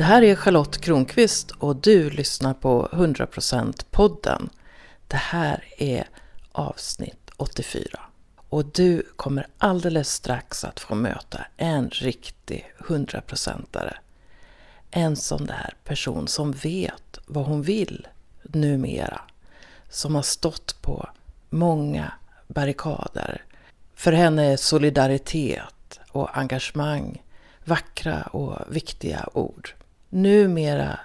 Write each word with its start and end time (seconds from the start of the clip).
Det 0.00 0.04
här 0.04 0.22
är 0.22 0.36
Charlotte 0.36 0.78
Kronqvist 0.80 1.50
och 1.50 1.76
du 1.76 2.10
lyssnar 2.10 2.54
på 2.54 2.88
100% 2.92 3.84
podden. 3.90 4.50
Det 5.08 5.16
här 5.16 5.64
är 5.78 6.08
avsnitt 6.52 7.30
84. 7.36 8.00
Och 8.48 8.64
du 8.64 9.02
kommer 9.16 9.46
alldeles 9.58 10.12
strax 10.12 10.64
att 10.64 10.80
få 10.80 10.94
möta 10.94 11.46
en 11.56 11.90
riktig 11.90 12.72
100%are. 12.78 13.96
En 14.90 15.16
sån 15.16 15.46
där 15.46 15.74
person 15.84 16.28
som 16.28 16.52
vet 16.52 17.18
vad 17.26 17.46
hon 17.46 17.62
vill 17.62 18.08
numera. 18.42 19.20
Som 19.88 20.14
har 20.14 20.22
stått 20.22 20.82
på 20.82 21.08
många 21.50 22.12
barrikader. 22.48 23.44
För 23.94 24.12
henne 24.12 24.52
är 24.52 24.56
solidaritet 24.56 26.00
och 26.10 26.38
engagemang 26.38 27.22
vackra 27.64 28.22
och 28.22 28.76
viktiga 28.76 29.28
ord. 29.32 29.74
Numera 30.12 31.00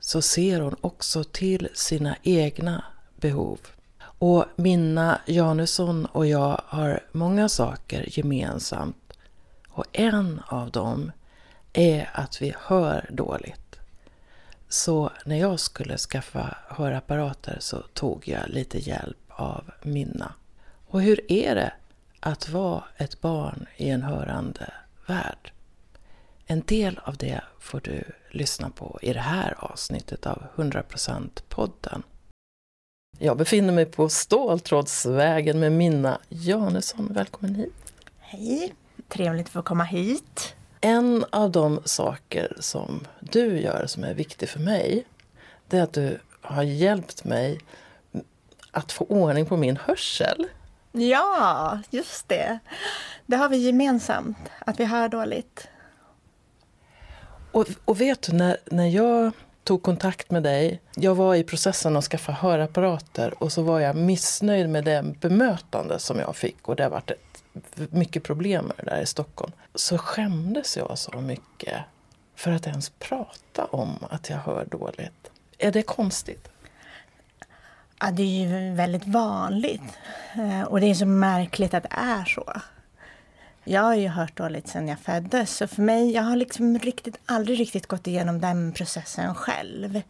så 0.00 0.22
ser 0.22 0.60
hon 0.60 0.76
också 0.80 1.24
till 1.24 1.68
sina 1.74 2.16
egna 2.22 2.84
behov. 3.16 3.58
Och 4.02 4.44
Minna 4.56 5.20
Janusson 5.26 6.06
och 6.06 6.26
jag 6.26 6.60
har 6.66 7.00
många 7.12 7.48
saker 7.48 8.18
gemensamt. 8.18 9.12
Och 9.68 9.84
en 9.92 10.40
av 10.46 10.70
dem 10.70 11.12
är 11.72 12.10
att 12.12 12.42
vi 12.42 12.54
hör 12.58 13.08
dåligt. 13.12 13.76
Så 14.68 15.10
när 15.24 15.36
jag 15.36 15.60
skulle 15.60 15.96
skaffa 15.96 16.56
hörapparater 16.68 17.56
så 17.60 17.82
tog 17.94 18.28
jag 18.28 18.48
lite 18.48 18.78
hjälp 18.78 19.18
av 19.28 19.70
Minna. 19.82 20.34
Och 20.86 21.02
hur 21.02 21.32
är 21.32 21.54
det 21.54 21.72
att 22.20 22.48
vara 22.48 22.84
ett 22.96 23.20
barn 23.20 23.66
i 23.76 23.88
en 23.88 24.02
hörande 24.02 24.72
värld? 25.06 25.52
En 26.50 26.62
del 26.66 27.00
av 27.04 27.16
det 27.16 27.40
får 27.60 27.80
du 27.80 28.04
lyssna 28.30 28.70
på 28.70 28.98
i 29.02 29.12
det 29.12 29.20
här 29.20 29.54
avsnittet 29.58 30.26
av 30.26 30.42
100% 30.56 31.42
podden. 31.48 32.02
Jag 33.18 33.36
befinner 33.36 33.72
mig 33.72 33.86
på 33.86 34.08
Ståltrådsvägen 34.08 35.60
med 35.60 35.72
Minna 35.72 36.18
Janesson. 36.28 37.08
Välkommen 37.12 37.54
hit! 37.54 37.92
Hej! 38.18 38.74
Trevligt 39.08 39.46
att 39.46 39.52
få 39.52 39.62
komma 39.62 39.84
hit. 39.84 40.54
En 40.80 41.24
av 41.30 41.50
de 41.50 41.80
saker 41.84 42.56
som 42.60 43.06
du 43.20 43.60
gör 43.60 43.86
som 43.86 44.04
är 44.04 44.14
viktig 44.14 44.48
för 44.48 44.60
mig, 44.60 45.04
det 45.68 45.78
är 45.78 45.82
att 45.82 45.92
du 45.92 46.18
har 46.40 46.62
hjälpt 46.62 47.24
mig 47.24 47.60
att 48.70 48.92
få 48.92 49.04
ordning 49.04 49.46
på 49.46 49.56
min 49.56 49.76
hörsel. 49.76 50.46
Ja, 50.92 51.78
just 51.90 52.28
det. 52.28 52.58
Det 53.26 53.36
har 53.36 53.48
vi 53.48 53.56
gemensamt, 53.56 54.38
att 54.58 54.80
vi 54.80 54.84
hör 54.84 55.08
dåligt. 55.08 55.68
Och, 57.52 57.66
och 57.84 58.00
vet 58.00 58.22
du, 58.22 58.32
när, 58.32 58.56
när 58.64 58.86
jag 58.86 59.32
tog 59.64 59.82
kontakt 59.82 60.30
med 60.30 60.42
dig, 60.42 60.80
jag 60.94 61.14
var 61.14 61.34
i 61.34 61.44
processen 61.44 61.96
att 61.96 62.04
skaffa 62.04 62.32
hörapparater 62.32 63.42
och 63.42 63.52
så 63.52 63.62
var 63.62 63.80
jag 63.80 63.96
missnöjd 63.96 64.68
med 64.68 64.84
det 64.84 65.14
bemötande 65.20 65.98
som 65.98 66.18
jag 66.18 66.36
fick 66.36 66.68
och 66.68 66.76
det 66.76 66.82
har 66.82 66.90
varit 66.90 67.10
ett, 67.10 67.42
mycket 67.92 68.22
problem 68.22 68.64
med 68.64 68.74
det 68.76 68.90
där 68.90 69.02
i 69.02 69.06
Stockholm. 69.06 69.52
Så 69.74 69.98
skämdes 69.98 70.76
jag 70.76 70.98
så 70.98 71.20
mycket 71.20 71.78
för 72.34 72.52
att 72.52 72.66
ens 72.66 72.90
prata 72.90 73.64
om 73.64 73.98
att 74.10 74.30
jag 74.30 74.36
hör 74.36 74.64
dåligt. 74.64 75.30
Är 75.58 75.72
det 75.72 75.82
konstigt? 75.82 76.48
Ja, 78.00 78.10
det 78.10 78.22
är 78.22 78.46
ju 78.46 78.74
väldigt 78.74 79.06
vanligt. 79.06 79.98
Eh, 80.34 80.62
och 80.62 80.80
det 80.80 80.86
är 80.86 80.94
så 80.94 81.06
märkligt 81.06 81.74
att 81.74 81.82
det 81.82 81.92
är 81.92 82.24
så. 82.24 82.52
Jag 83.64 83.82
har 83.82 83.94
ju 83.94 84.08
hört 84.08 84.36
dåligt 84.36 84.68
sedan 84.68 84.88
jag 84.88 84.98
föddes. 84.98 85.56
Så 85.56 85.66
för 85.66 85.82
mig, 85.82 86.10
jag 86.10 86.22
har 86.22 86.36
liksom 86.36 86.78
riktigt, 86.78 87.20
aldrig 87.26 87.60
riktigt 87.60 87.86
gått 87.86 88.06
igenom 88.06 88.40
den 88.40 88.72
processen 88.72 89.34
själv. 89.34 90.02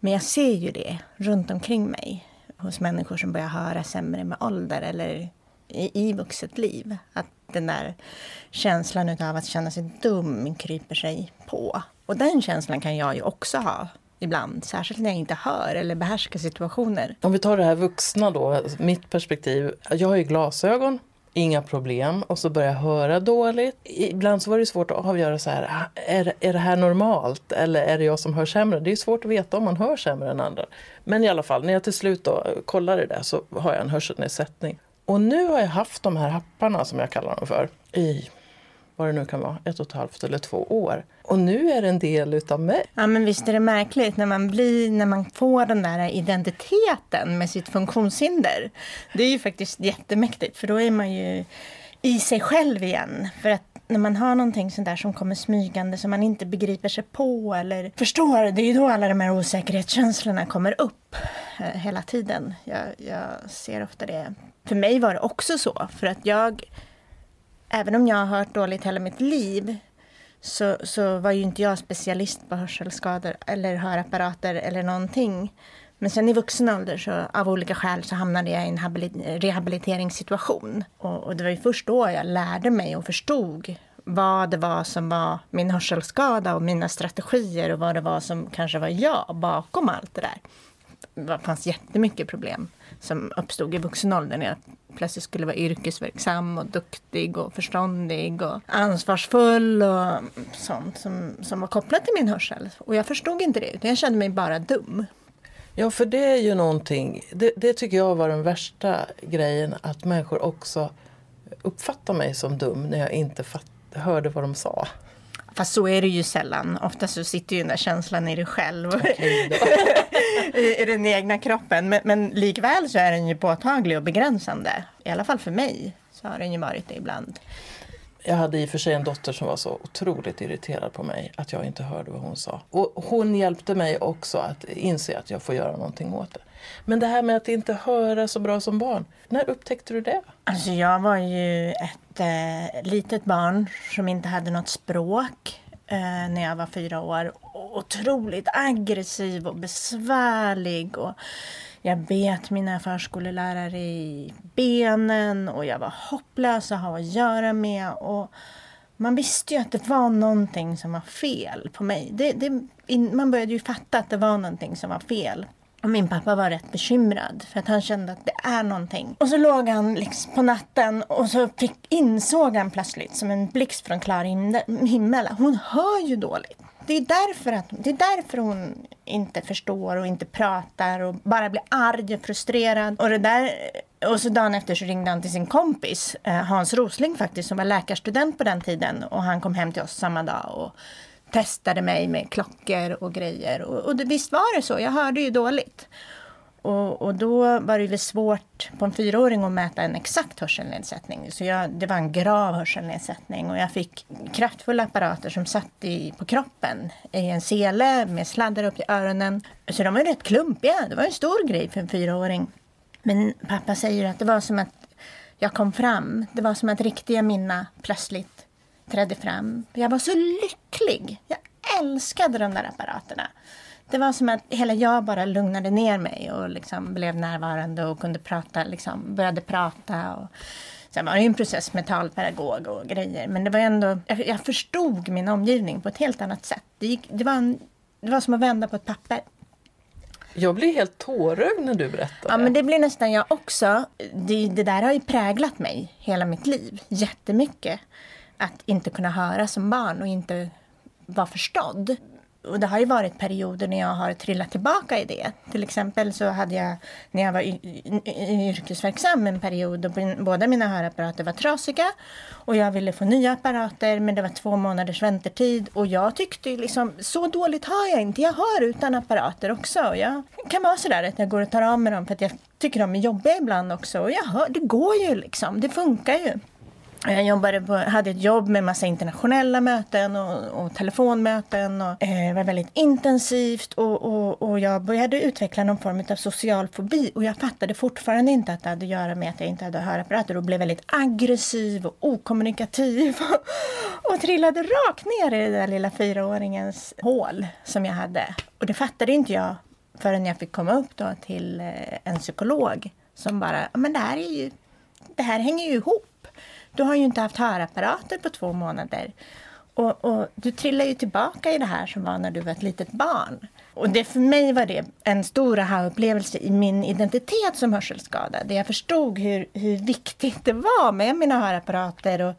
Men 0.00 0.12
jag 0.12 0.22
ser 0.22 0.52
ju 0.52 0.70
det 0.70 0.98
runt 1.16 1.50
omkring 1.50 1.90
mig. 1.90 2.26
Hos 2.56 2.80
människor 2.80 3.16
som 3.16 3.32
börjar 3.32 3.46
höra 3.46 3.84
sämre 3.84 4.24
med 4.24 4.38
ålder 4.40 4.82
eller 4.82 5.28
i, 5.68 6.08
i 6.08 6.12
vuxet 6.12 6.58
liv. 6.58 6.96
Att 7.12 7.26
den 7.52 7.66
där 7.66 7.94
känslan 8.50 9.08
av 9.08 9.36
att 9.36 9.46
känna 9.46 9.70
sig 9.70 9.90
dum 10.02 10.54
kryper 10.54 10.94
sig 10.94 11.32
på. 11.46 11.82
Och 12.06 12.16
den 12.16 12.42
känslan 12.42 12.80
kan 12.80 12.96
jag 12.96 13.14
ju 13.14 13.22
också 13.22 13.58
ha 13.58 13.88
ibland, 14.18 14.64
särskilt 14.64 15.00
när 15.00 15.10
jag 15.10 15.18
inte 15.18 15.34
hör 15.34 15.74
eller 15.74 15.94
behärskar 15.94 16.38
situationer. 16.38 17.16
Om 17.20 17.32
vi 17.32 17.38
tar 17.38 17.56
det 17.56 17.64
här 17.64 17.74
vuxna 17.74 18.30
då, 18.30 18.62
mitt 18.78 19.10
perspektiv. 19.10 19.74
Jag 19.90 20.08
har 20.08 20.16
ju 20.16 20.22
glasögon 20.22 20.98
inga 21.34 21.62
problem 21.62 22.22
och 22.22 22.38
så 22.38 22.50
började 22.50 22.72
jag 22.72 22.80
höra 22.80 23.20
dåligt. 23.20 23.76
Ibland 23.84 24.42
så 24.42 24.50
var 24.50 24.58
det 24.58 24.66
svårt 24.66 24.90
att 24.90 25.04
avgöra 25.04 25.38
så 25.38 25.50
här, 25.50 25.62
ah, 25.62 26.00
är, 26.06 26.32
är 26.40 26.52
det 26.52 26.58
här 26.58 26.76
normalt 26.76 27.52
eller 27.52 27.82
är 27.82 27.98
det 27.98 28.04
jag 28.04 28.18
som 28.18 28.34
hör 28.34 28.46
sämre? 28.46 28.80
Det 28.80 28.92
är 28.92 28.96
svårt 28.96 29.24
att 29.24 29.30
veta 29.30 29.56
om 29.56 29.64
man 29.64 29.76
hör 29.76 29.96
sämre 29.96 30.30
än 30.30 30.40
andra. 30.40 30.66
Men 31.04 31.24
i 31.24 31.28
alla 31.28 31.42
fall, 31.42 31.64
när 31.64 31.72
jag 31.72 31.82
till 31.82 31.92
slut 31.92 32.24
då 32.24 32.46
kollar 32.64 32.96
det 32.96 33.06
där 33.06 33.22
så 33.22 33.42
har 33.50 33.72
jag 33.72 33.82
en 33.82 33.90
hörselnedsättning. 33.90 34.78
Och 35.04 35.20
nu 35.20 35.46
har 35.46 35.60
jag 35.60 35.66
haft 35.66 36.02
de 36.02 36.16
här 36.16 36.28
happarna 36.28 36.84
som 36.84 36.98
jag 36.98 37.10
kallar 37.10 37.36
dem 37.36 37.46
för 37.46 37.68
i 37.92 38.28
vad 39.02 39.14
det 39.14 39.20
nu 39.20 39.26
kan 39.26 39.40
vara, 39.40 39.58
ett 39.64 39.80
och 39.80 39.86
ett 39.86 39.92
halvt 39.92 40.24
eller 40.24 40.38
två 40.38 40.66
år. 40.68 41.04
Och 41.22 41.38
nu 41.38 41.70
är 41.70 41.82
det 41.82 41.88
en 41.88 41.98
del 41.98 42.34
utav 42.34 42.60
mig. 42.60 42.84
Ja 42.94 43.06
men 43.06 43.24
visst 43.24 43.48
är 43.48 43.52
det 43.52 43.60
märkligt 43.60 44.16
när 44.16 44.26
man, 44.26 44.50
blir, 44.50 44.90
när 44.90 45.06
man 45.06 45.30
får 45.30 45.66
den 45.66 45.82
där 45.82 46.08
identiteten 46.08 47.38
med 47.38 47.50
sitt 47.50 47.68
funktionshinder. 47.68 48.70
Det 49.14 49.22
är 49.22 49.30
ju 49.30 49.38
faktiskt 49.38 49.80
jättemäktigt 49.80 50.56
för 50.56 50.66
då 50.66 50.80
är 50.80 50.90
man 50.90 51.12
ju 51.12 51.44
i 52.02 52.18
sig 52.18 52.40
själv 52.40 52.82
igen. 52.82 53.28
För 53.42 53.50
att 53.50 53.62
när 53.88 53.98
man 53.98 54.16
har 54.16 54.34
någonting 54.34 54.70
sånt 54.70 54.84
där 54.84 54.96
som 54.96 55.12
kommer 55.12 55.34
smygande 55.34 55.98
som 55.98 56.10
man 56.10 56.22
inte 56.22 56.46
begriper 56.46 56.88
sig 56.88 57.04
på 57.04 57.54
eller 57.54 57.92
förstår, 57.96 58.52
det 58.52 58.62
är 58.62 58.66
ju 58.66 58.72
då 58.72 58.88
alla 58.88 59.08
de 59.08 59.20
här 59.20 59.30
osäkerhetskänslorna 59.30 60.46
kommer 60.46 60.80
upp 60.80 61.16
eh, 61.60 61.80
hela 61.80 62.02
tiden. 62.02 62.54
Jag, 62.64 62.78
jag 62.96 63.50
ser 63.50 63.82
ofta 63.82 64.06
det. 64.06 64.34
För 64.64 64.74
mig 64.74 64.98
var 64.98 65.14
det 65.14 65.20
också 65.20 65.58
så, 65.58 65.88
för 65.98 66.06
att 66.06 66.26
jag 66.26 66.62
även 67.72 67.94
om 67.94 68.06
jag 68.06 68.16
har 68.16 68.38
hört 68.38 68.54
dåligt 68.54 68.84
hela 68.84 69.00
mitt 69.00 69.20
liv 69.20 69.76
så, 70.40 70.76
så 70.82 71.18
var 71.18 71.32
ju 71.32 71.42
inte 71.42 71.62
jag 71.62 71.78
specialist 71.78 72.48
på 72.48 72.56
hörselskador 72.56 73.36
eller 73.46 73.76
hörapparater 73.76 74.54
eller 74.54 74.82
någonting. 74.82 75.52
Men 75.98 76.10
sen 76.10 76.28
i 76.28 76.32
vuxen 76.32 76.68
ålder 76.68 76.96
så 76.96 77.12
av 77.32 77.48
olika 77.48 77.74
skäl 77.74 78.04
så 78.04 78.14
hamnade 78.14 78.50
jag 78.50 78.66
i 78.66 78.68
en 78.68 79.40
rehabiliteringssituation. 79.40 80.84
Och, 80.98 81.24
och, 81.24 81.36
det 81.36 81.44
var 81.44 81.50
ju 81.50 81.56
först 81.56 81.86
då 81.86 82.10
jag 82.10 82.26
lärde 82.26 82.70
mig 82.70 82.96
och 82.96 83.06
förstod 83.06 83.74
vad 84.04 84.50
det 84.50 84.56
var 84.56 84.84
som 84.84 85.08
var 85.08 85.38
min 85.50 85.70
hörselskada 85.70 86.54
och 86.54 86.62
mina 86.62 86.88
strategier 86.88 87.72
och 87.72 87.78
vad 87.78 87.94
det 87.94 88.00
var 88.00 88.20
som 88.20 88.46
kanske 88.50 88.78
var 88.78 88.88
jag 88.88 89.36
bakom 89.36 89.88
allt 89.88 90.14
det 90.14 90.20
där. 90.20 90.38
Det 91.14 91.38
fanns 91.38 91.66
jättemycket 91.66 92.28
problem 92.28 92.68
som 93.00 93.32
uppstod 93.36 93.74
i 93.74 93.78
vuxen 93.78 94.12
ålder 94.12 94.38
när 94.38 94.46
jag 94.46 94.56
plötsligt 94.96 95.24
skulle 95.24 95.46
vara 95.46 95.56
yrkesverksam 95.56 96.58
och 96.58 96.66
duktig 96.66 97.36
och 97.36 97.52
förståndig 97.52 98.42
och 98.42 98.60
ansvarsfull 98.66 99.82
och 99.82 100.20
sånt 100.52 100.98
som, 100.98 101.36
som 101.42 101.60
var 101.60 101.68
kopplat 101.68 102.04
till 102.04 102.14
min 102.14 102.28
hörsel. 102.28 102.70
Och 102.78 102.94
jag 102.94 103.06
förstod 103.06 103.42
inte 103.42 103.60
det, 103.60 103.70
utan 103.70 103.88
jag 103.88 103.98
kände 103.98 104.18
mig 104.18 104.28
bara 104.28 104.58
dum. 104.58 105.06
Ja, 105.74 105.90
för 105.90 106.04
det 106.04 106.24
är 106.24 106.36
ju 106.36 106.54
någonting, 106.54 107.20
det, 107.32 107.52
det 107.56 107.72
tycker 107.72 107.96
jag 107.96 108.14
var 108.14 108.28
den 108.28 108.42
värsta 108.42 109.06
grejen, 109.22 109.74
att 109.80 110.04
människor 110.04 110.42
också 110.42 110.90
uppfattar 111.62 112.14
mig 112.14 112.34
som 112.34 112.58
dum 112.58 112.82
när 112.82 112.98
jag 112.98 113.12
inte 113.12 113.42
fatt, 113.42 113.66
hörde 113.92 114.28
vad 114.28 114.44
de 114.44 114.54
sa. 114.54 114.86
Fast 115.54 115.72
så 115.72 115.88
är 115.88 116.02
det 116.02 116.08
ju 116.08 116.22
sällan. 116.22 116.78
Ofta 116.82 117.08
så 117.08 117.24
sitter 117.24 117.56
ju 117.56 117.62
den 117.62 117.68
där 117.68 117.76
känslan 117.76 118.28
i 118.28 118.36
dig 118.36 118.46
själv. 118.46 118.88
Okay, 118.88 119.14
I, 120.54 120.82
I 120.82 120.84
den 120.84 121.06
egna 121.06 121.38
kroppen. 121.38 121.88
Men, 121.88 122.00
men 122.04 122.28
likväl 122.28 122.88
så 122.88 122.98
är 122.98 123.12
den 123.12 123.28
ju 123.28 123.36
påtaglig 123.36 123.96
och 123.96 124.02
begränsande. 124.02 124.84
I 125.04 125.10
alla 125.10 125.24
fall 125.24 125.38
för 125.38 125.50
mig 125.50 125.96
så 126.10 126.28
har 126.28 126.38
den 126.38 126.52
ju 126.52 126.58
varit 126.58 126.88
det 126.88 126.94
ibland. 126.94 127.38
Jag 128.24 128.36
hade 128.36 128.58
i 128.58 128.66
och 128.66 128.68
för 128.68 128.78
sig 128.78 128.94
en 128.94 129.04
dotter 129.04 129.32
som 129.32 129.46
var 129.46 129.56
så 129.56 129.78
otroligt 129.84 130.40
irriterad 130.40 130.92
på 130.92 131.02
mig 131.02 131.32
att 131.36 131.52
jag 131.52 131.64
inte 131.64 131.82
hörde 131.82 132.10
vad 132.10 132.20
hon 132.20 132.36
sa. 132.36 132.60
Och 132.70 132.92
hon 132.94 133.34
hjälpte 133.34 133.74
mig 133.74 133.98
också 133.98 134.38
att 134.38 134.64
inse 134.64 135.18
att 135.18 135.30
jag 135.30 135.42
får 135.42 135.54
göra 135.54 135.72
någonting 135.72 136.14
åt 136.14 136.34
det. 136.34 136.40
Men 136.84 137.00
det 137.00 137.06
här 137.06 137.22
med 137.22 137.36
att 137.36 137.48
inte 137.48 137.72
höra 137.72 138.28
så 138.28 138.40
bra 138.40 138.60
som 138.60 138.78
barn, 138.78 139.04
när 139.28 139.50
upptäckte 139.50 139.94
du 139.94 140.00
det? 140.00 140.22
Alltså 140.44 140.70
jag 140.70 141.00
var 141.00 141.16
ju 141.16 141.70
ett 141.70 142.20
eh, 142.20 142.82
litet 142.82 143.24
barn 143.24 143.66
som 143.94 144.08
inte 144.08 144.28
hade 144.28 144.50
något 144.50 144.68
språk 144.68 145.60
eh, 145.86 145.98
när 146.30 146.42
jag 146.42 146.56
var 146.56 146.66
fyra 146.66 147.00
år. 147.00 147.32
Otroligt 147.54 148.48
aggressiv 148.52 149.46
och 149.46 149.56
besvärlig. 149.56 150.98
Och 150.98 151.12
jag 151.82 151.98
bet 151.98 152.50
mina 152.50 152.80
förskolelärare 152.80 153.78
i 153.78 154.34
benen 154.54 155.48
och 155.48 155.64
jag 155.64 155.78
var 155.78 155.94
hopplös 156.10 156.72
att 156.72 156.80
ha 156.80 156.98
att 156.98 157.06
göra 157.06 157.52
med. 157.52 157.92
Och 157.92 158.30
man 158.96 159.14
visste 159.14 159.54
ju 159.54 159.60
att 159.60 159.72
det 159.72 159.88
var 159.88 160.10
någonting 160.10 160.76
som 160.76 160.92
var 160.92 161.00
fel 161.00 161.70
på 161.72 161.84
mig. 161.84 162.08
Det, 162.12 162.32
det, 162.32 162.50
man 162.98 163.30
började 163.30 163.52
ju 163.52 163.60
fatta 163.60 163.98
att 163.98 164.10
det 164.10 164.16
var 164.16 164.38
någonting 164.38 164.76
som 164.76 164.90
var 164.90 164.98
fel. 164.98 165.46
Och 165.82 165.90
min 165.90 166.08
pappa 166.08 166.34
var 166.34 166.50
rätt 166.50 166.72
bekymrad 166.72 167.44
för 167.52 167.60
att 167.60 167.68
han 167.68 167.82
kände 167.82 168.12
att 168.12 168.24
det 168.24 168.48
är 168.48 168.62
någonting. 168.62 169.16
Och 169.18 169.28
så 169.28 169.36
låg 169.36 169.68
han 169.68 169.94
liksom 169.94 170.34
på 170.34 170.42
natten 170.42 171.02
och 171.02 171.30
så 171.30 171.48
fick, 171.56 171.86
insåg 171.88 172.56
han 172.56 172.70
plötsligt 172.70 173.16
som 173.16 173.30
en 173.30 173.46
blixt 173.46 173.86
från 173.86 174.00
klar 174.00 174.24
himmel. 174.86 175.28
Hon 175.38 175.58
hör 175.64 176.08
ju 176.08 176.16
dåligt. 176.16 176.61
Det 176.86 176.96
är, 176.96 177.00
därför 177.00 177.52
att, 177.52 177.66
det 177.70 177.90
är 177.90 178.16
därför 178.16 178.38
hon 178.38 178.86
inte 179.04 179.42
förstår 179.42 179.96
och 179.96 180.06
inte 180.06 180.24
pratar 180.24 181.00
och 181.00 181.14
bara 181.14 181.50
blir 181.50 181.62
arg 181.68 182.14
och 182.14 182.22
frustrerad. 182.22 183.00
Och, 183.00 183.08
det 183.08 183.18
där, 183.18 183.50
och 184.06 184.20
så 184.20 184.28
dagen 184.28 184.54
efter 184.54 184.74
så 184.74 184.84
ringde 184.84 185.10
han 185.10 185.22
till 185.22 185.32
sin 185.32 185.46
kompis 185.46 186.16
eh, 186.22 186.34
Hans 186.34 186.74
Rosling 186.74 187.16
faktiskt 187.16 187.48
som 187.48 187.58
var 187.58 187.64
läkarstudent 187.64 188.38
på 188.38 188.44
den 188.44 188.60
tiden. 188.60 189.04
Och 189.04 189.22
han 189.22 189.40
kom 189.40 189.54
hem 189.54 189.72
till 189.72 189.82
oss 189.82 189.94
samma 189.94 190.22
dag 190.22 190.50
och 190.54 190.76
testade 191.32 191.82
mig 191.82 192.08
med 192.08 192.30
klockor 192.30 192.96
och 193.00 193.12
grejer. 193.12 193.62
Och, 193.62 193.78
och 193.78 193.96
det, 193.96 194.04
visst 194.04 194.32
var 194.32 194.56
det 194.56 194.62
så, 194.62 194.80
jag 194.80 194.90
hörde 194.90 195.20
ju 195.20 195.30
dåligt. 195.30 195.88
Och, 196.62 197.02
och, 197.02 197.14
då 197.14 197.60
var 197.60 197.78
det 197.78 197.84
ju 197.84 197.98
svårt 197.98 198.70
på 198.78 198.84
en 198.84 198.92
fyraåring 198.92 199.44
att 199.44 199.52
mäta 199.52 199.82
en 199.82 199.94
exakt 199.94 200.40
hörselnedsättning. 200.40 201.32
Så 201.32 201.44
jag, 201.44 201.70
det 201.70 201.86
var 201.86 201.96
en 201.96 202.12
grav 202.12 202.54
hörselnedsättning 202.54 203.50
och 203.50 203.58
jag 203.58 203.70
fick 203.70 204.06
kraftfulla 204.32 204.82
apparater 204.82 205.30
som 205.30 205.46
satt 205.46 205.84
i, 205.84 206.12
på 206.18 206.24
kroppen 206.24 206.92
i 207.12 207.28
en 207.28 207.40
sele 207.40 208.06
med 208.06 208.26
sladdar 208.26 208.64
upp 208.64 208.78
i 208.78 208.82
öronen. 208.88 209.42
Så 209.68 209.82
de 209.82 209.94
var 209.94 210.04
rätt 210.04 210.22
klumpiga. 210.22 210.88
Det 210.88 210.94
var 210.94 211.04
en 211.04 211.12
stor 211.12 211.48
grej 211.48 211.68
för 211.68 211.80
en 211.80 211.88
fyraåring. 211.88 212.46
Men 213.02 213.34
pappa 213.48 213.74
säger 213.74 214.10
att 214.10 214.18
det 214.18 214.24
var 214.24 214.40
som 214.40 214.58
att 214.58 214.74
jag 215.38 215.52
kom 215.52 215.72
fram. 215.72 216.26
Det 216.32 216.42
var 216.42 216.54
som 216.54 216.68
att 216.68 216.80
riktiga 216.80 217.22
minna 217.22 217.66
plötsligt 217.82 218.46
trädde 218.90 219.14
fram. 219.14 219.64
Jag 219.72 219.88
var 219.88 219.98
så 219.98 220.14
lycklig. 220.14 221.22
Jag 221.26 221.38
älskade 221.80 222.38
de 222.38 222.54
där 222.54 222.64
apparaterna. 222.64 223.30
Det 223.92 223.98
var 223.98 224.12
som 224.12 224.28
att 224.28 224.44
hela 224.48 224.74
jag 224.74 225.04
bara 225.04 225.24
lugnade 225.24 225.70
ner 225.70 225.98
mig 225.98 226.32
och 226.32 226.48
liksom 226.48 226.94
blev 226.94 227.16
närvarande 227.16 227.84
och 227.84 228.00
kunde 228.00 228.18
prata, 228.18 228.64
liksom, 228.64 229.14
började 229.14 229.40
prata. 229.40 230.14
Och, 230.14 230.26
Sen 230.90 231.04
var 231.04 231.12
det 231.12 231.20
ju 231.20 231.26
en 231.26 231.34
process 231.34 231.72
med 231.72 231.86
talpedagog 231.86 232.66
och 232.66 232.86
grejer. 232.86 233.28
Men 233.28 233.44
det 233.44 233.50
var 233.50 233.60
ändå, 233.60 233.98
jag, 234.06 234.26
jag 234.26 234.40
förstod 234.40 235.08
min 235.08 235.28
omgivning 235.28 235.80
på 235.80 235.88
ett 235.88 235.98
helt 235.98 236.20
annat 236.20 236.46
sätt. 236.46 236.62
Det, 236.78 236.86
gick, 236.86 237.08
det, 237.10 237.24
var 237.24 237.32
en, 237.32 237.58
det 238.00 238.10
var 238.10 238.20
som 238.20 238.34
att 238.34 238.40
vända 238.40 238.68
på 238.68 238.76
ett 238.76 238.84
papper. 238.84 239.20
Jag 240.34 240.54
blir 240.54 240.74
helt 240.74 240.98
tårögd 240.98 241.60
när 241.60 241.74
du 241.74 241.88
berättar. 241.88 242.28
Ja, 242.28 242.36
men 242.36 242.52
det 242.52 242.62
blir 242.62 242.78
nästan 242.78 243.12
jag 243.12 243.24
också. 243.28 243.84
Det, 244.14 244.48
det 244.48 244.62
där 244.62 244.82
har 244.82 244.92
ju 244.92 245.00
präglat 245.00 245.58
mig 245.58 245.94
hela 245.98 246.24
mitt 246.24 246.46
liv 246.46 246.82
jättemycket. 246.88 247.80
Att 248.36 248.62
inte 248.66 248.90
kunna 248.90 249.10
höra 249.10 249.46
som 249.46 249.70
barn 249.70 250.00
och 250.00 250.06
inte 250.06 250.50
vara 251.06 251.26
förstådd 251.26 251.96
och 252.44 252.60
det 252.60 252.66
har 252.66 252.78
ju 252.78 252.84
varit 252.84 253.18
perioder 253.18 253.68
när 253.68 253.80
jag 253.80 253.94
har 253.94 254.12
trillat 254.14 254.50
tillbaka 254.50 254.98
i 254.98 255.04
det. 255.04 255.32
Till 255.52 255.62
exempel 255.62 256.12
så 256.12 256.28
hade 256.28 256.54
jag 256.54 256.76
när 257.10 257.22
jag 257.22 257.32
var 257.32 257.42
yrkesverksam 258.50 259.26
en 259.26 259.40
period 259.40 259.80
då 259.80 259.90
båda 260.18 260.46
mina 260.46 260.68
hörapparater 260.68 261.24
var 261.24 261.32
trasiga 261.32 261.84
och 262.30 262.56
jag 262.56 262.70
ville 262.70 262.92
få 262.92 263.04
nya 263.04 263.32
apparater 263.32 264.00
men 264.00 264.14
det 264.14 264.22
var 264.22 264.28
två 264.28 264.56
månaders 264.56 265.02
väntetid 265.02 265.68
och 265.72 265.86
jag 265.86 266.16
tyckte 266.16 266.50
liksom 266.50 266.92
så 267.00 267.26
dåligt 267.26 267.64
har 267.64 267.88
jag 267.90 268.00
inte. 268.00 268.22
Jag 268.22 268.32
hör 268.32 268.62
utan 268.62 268.94
apparater 268.94 269.52
också. 269.52 269.78
Jag 269.78 270.22
kan 270.48 270.62
vara 270.62 270.76
sådär 270.76 271.02
att 271.02 271.18
jag 271.18 271.28
går 271.28 271.40
och 271.40 271.50
tar 271.50 271.62
av 271.62 271.80
mig 271.80 271.92
dem 271.92 272.06
för 272.06 272.14
att 272.14 272.20
jag 272.20 272.32
tycker 272.58 272.80
de 272.80 272.94
är 272.94 273.00
jobbiga 273.00 273.36
ibland 273.36 273.72
också 273.72 274.00
och 274.00 274.10
jag 274.10 274.24
hör, 274.24 274.48
det 274.48 274.60
går 274.60 274.94
ju 274.96 275.14
liksom, 275.14 275.60
det 275.60 275.68
funkar 275.68 276.14
ju. 276.14 276.38
Jag 277.06 277.24
jobbade 277.24 277.60
på, 277.60 277.76
hade 277.76 278.10
ett 278.10 278.22
jobb 278.22 278.48
med 278.48 278.64
massa 278.64 278.86
internationella 278.86 279.60
möten 279.60 280.16
och, 280.16 280.64
och 280.64 280.74
telefonmöten. 280.74 281.82
Och, 281.82 282.02
eh, 282.02 282.28
det 282.28 282.32
var 282.34 282.44
väldigt 282.44 282.70
intensivt 282.72 283.72
och, 283.72 284.02
och, 284.02 284.42
och, 284.42 284.60
jag 284.60 284.82
började 284.82 285.22
utveckla 285.22 285.64
någon 285.64 285.78
form 285.78 286.04
av 286.10 286.16
social 286.16 286.68
fobi. 286.68 287.12
Och 287.14 287.24
jag 287.24 287.36
fattade 287.36 287.74
fortfarande 287.74 288.32
inte 288.32 288.52
att 288.52 288.62
det 288.62 288.68
hade 288.68 288.84
att 288.84 288.90
göra 288.90 289.14
med 289.14 289.30
att 289.30 289.40
jag 289.40 289.48
inte 289.48 289.64
hade 289.64 289.78
hörapparater 289.78 290.36
och 290.36 290.42
blev 290.42 290.58
väldigt 290.58 290.82
aggressiv 290.86 291.86
och 291.86 291.96
okommunikativ. 292.00 293.16
Och, 294.04 294.14
och 294.14 294.20
trillade 294.20 294.62
rakt 294.62 295.04
ner 295.04 295.34
i 295.34 295.44
det 295.44 295.58
där 295.58 295.66
lilla 295.66 295.90
fyraåringens 295.90 296.94
hål 297.02 297.46
som 297.64 297.84
jag 297.84 297.92
hade. 297.92 298.34
Och 298.58 298.66
det 298.66 298.74
fattade 298.74 299.12
inte 299.12 299.32
jag 299.32 299.54
förrän 299.98 300.26
jag 300.26 300.38
fick 300.38 300.52
komma 300.52 300.72
upp 300.72 300.96
då 300.96 301.12
till 301.20 301.60
eh, 301.60 301.98
en 302.04 302.18
psykolog 302.18 302.90
som 303.14 303.40
bara, 303.40 303.68
men 303.74 303.92
det 303.92 303.98
här 303.98 304.16
är 304.16 304.30
ju, 304.30 304.50
det 305.16 305.22
här 305.22 305.38
hänger 305.38 305.66
ju 305.66 305.72
ihop. 305.72 306.11
Du 306.72 306.82
har 306.82 306.94
ju 306.94 307.04
inte 307.04 307.20
haft 307.20 307.36
hörapparater 307.36 308.18
på 308.18 308.28
två 308.28 308.52
månader. 308.52 309.12
Och, 309.74 310.04
och, 310.04 310.28
du 310.34 310.50
trillar 310.50 310.84
ju 310.84 310.94
tillbaka 310.94 311.52
i 311.52 311.58
det 311.58 311.64
här 311.64 311.86
som 311.86 312.04
var 312.04 312.18
när 312.18 312.30
du 312.30 312.40
var 312.40 312.52
ett 312.52 312.62
litet 312.62 312.92
barn. 312.92 313.46
Och 313.74 313.90
det, 313.90 314.04
för 314.04 314.20
mig 314.20 314.52
var 314.52 314.66
det 314.66 314.84
en 315.04 315.24
stor 315.24 315.58
aha-upplevelse 315.58 316.38
i 316.38 316.50
min 316.50 316.84
identitet 316.84 317.56
som 317.56 317.72
hörselskadad. 317.72 318.46
Där 318.46 318.54
jag 318.54 318.66
förstod 318.66 319.18
hur, 319.18 319.46
hur 319.52 319.76
viktigt 319.76 320.44
det 320.44 320.52
var 320.52 320.92
med 320.92 321.16
mina 321.16 321.40
hörapparater 321.40 322.22
och 322.22 322.34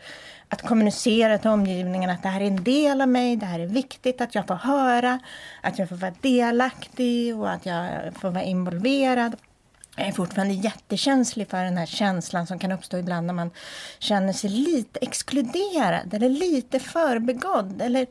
att 0.49 0.61
kommunicera 0.61 1.37
till 1.37 1.49
omgivningen 1.49 2.09
att 2.09 2.23
det 2.23 2.29
här 2.29 2.41
är 2.41 2.47
en 2.47 2.63
del 2.63 3.01
av 3.01 3.07
mig, 3.07 3.35
det 3.35 3.45
här 3.45 3.59
är 3.59 3.67
viktigt 3.67 4.21
att 4.21 4.35
jag 4.35 4.47
får 4.47 4.55
höra, 4.55 5.19
att 5.61 5.79
jag 5.79 5.89
får 5.89 5.95
vara 5.95 6.13
delaktig 6.21 7.37
och 7.37 7.51
att 7.51 7.65
jag 7.65 7.89
får 8.19 8.29
vara 8.29 8.43
involverad 8.43 9.35
jag 9.95 10.07
är 10.07 10.11
fortfarande 10.11 10.53
jättekänslig 10.53 11.47
för 11.47 11.63
den 11.63 11.77
här 11.77 11.85
känslan 11.85 12.47
som 12.47 12.59
kan 12.59 12.71
uppstå 12.71 12.97
ibland 12.97 13.27
när 13.27 13.33
man 13.33 13.51
känner 13.99 14.33
sig 14.33 14.49
lite 14.49 14.99
exkluderad 14.99 16.13
eller 16.13 16.29
lite 16.29 16.79
förbegådd. 16.79 17.81
Eller, 17.81 18.07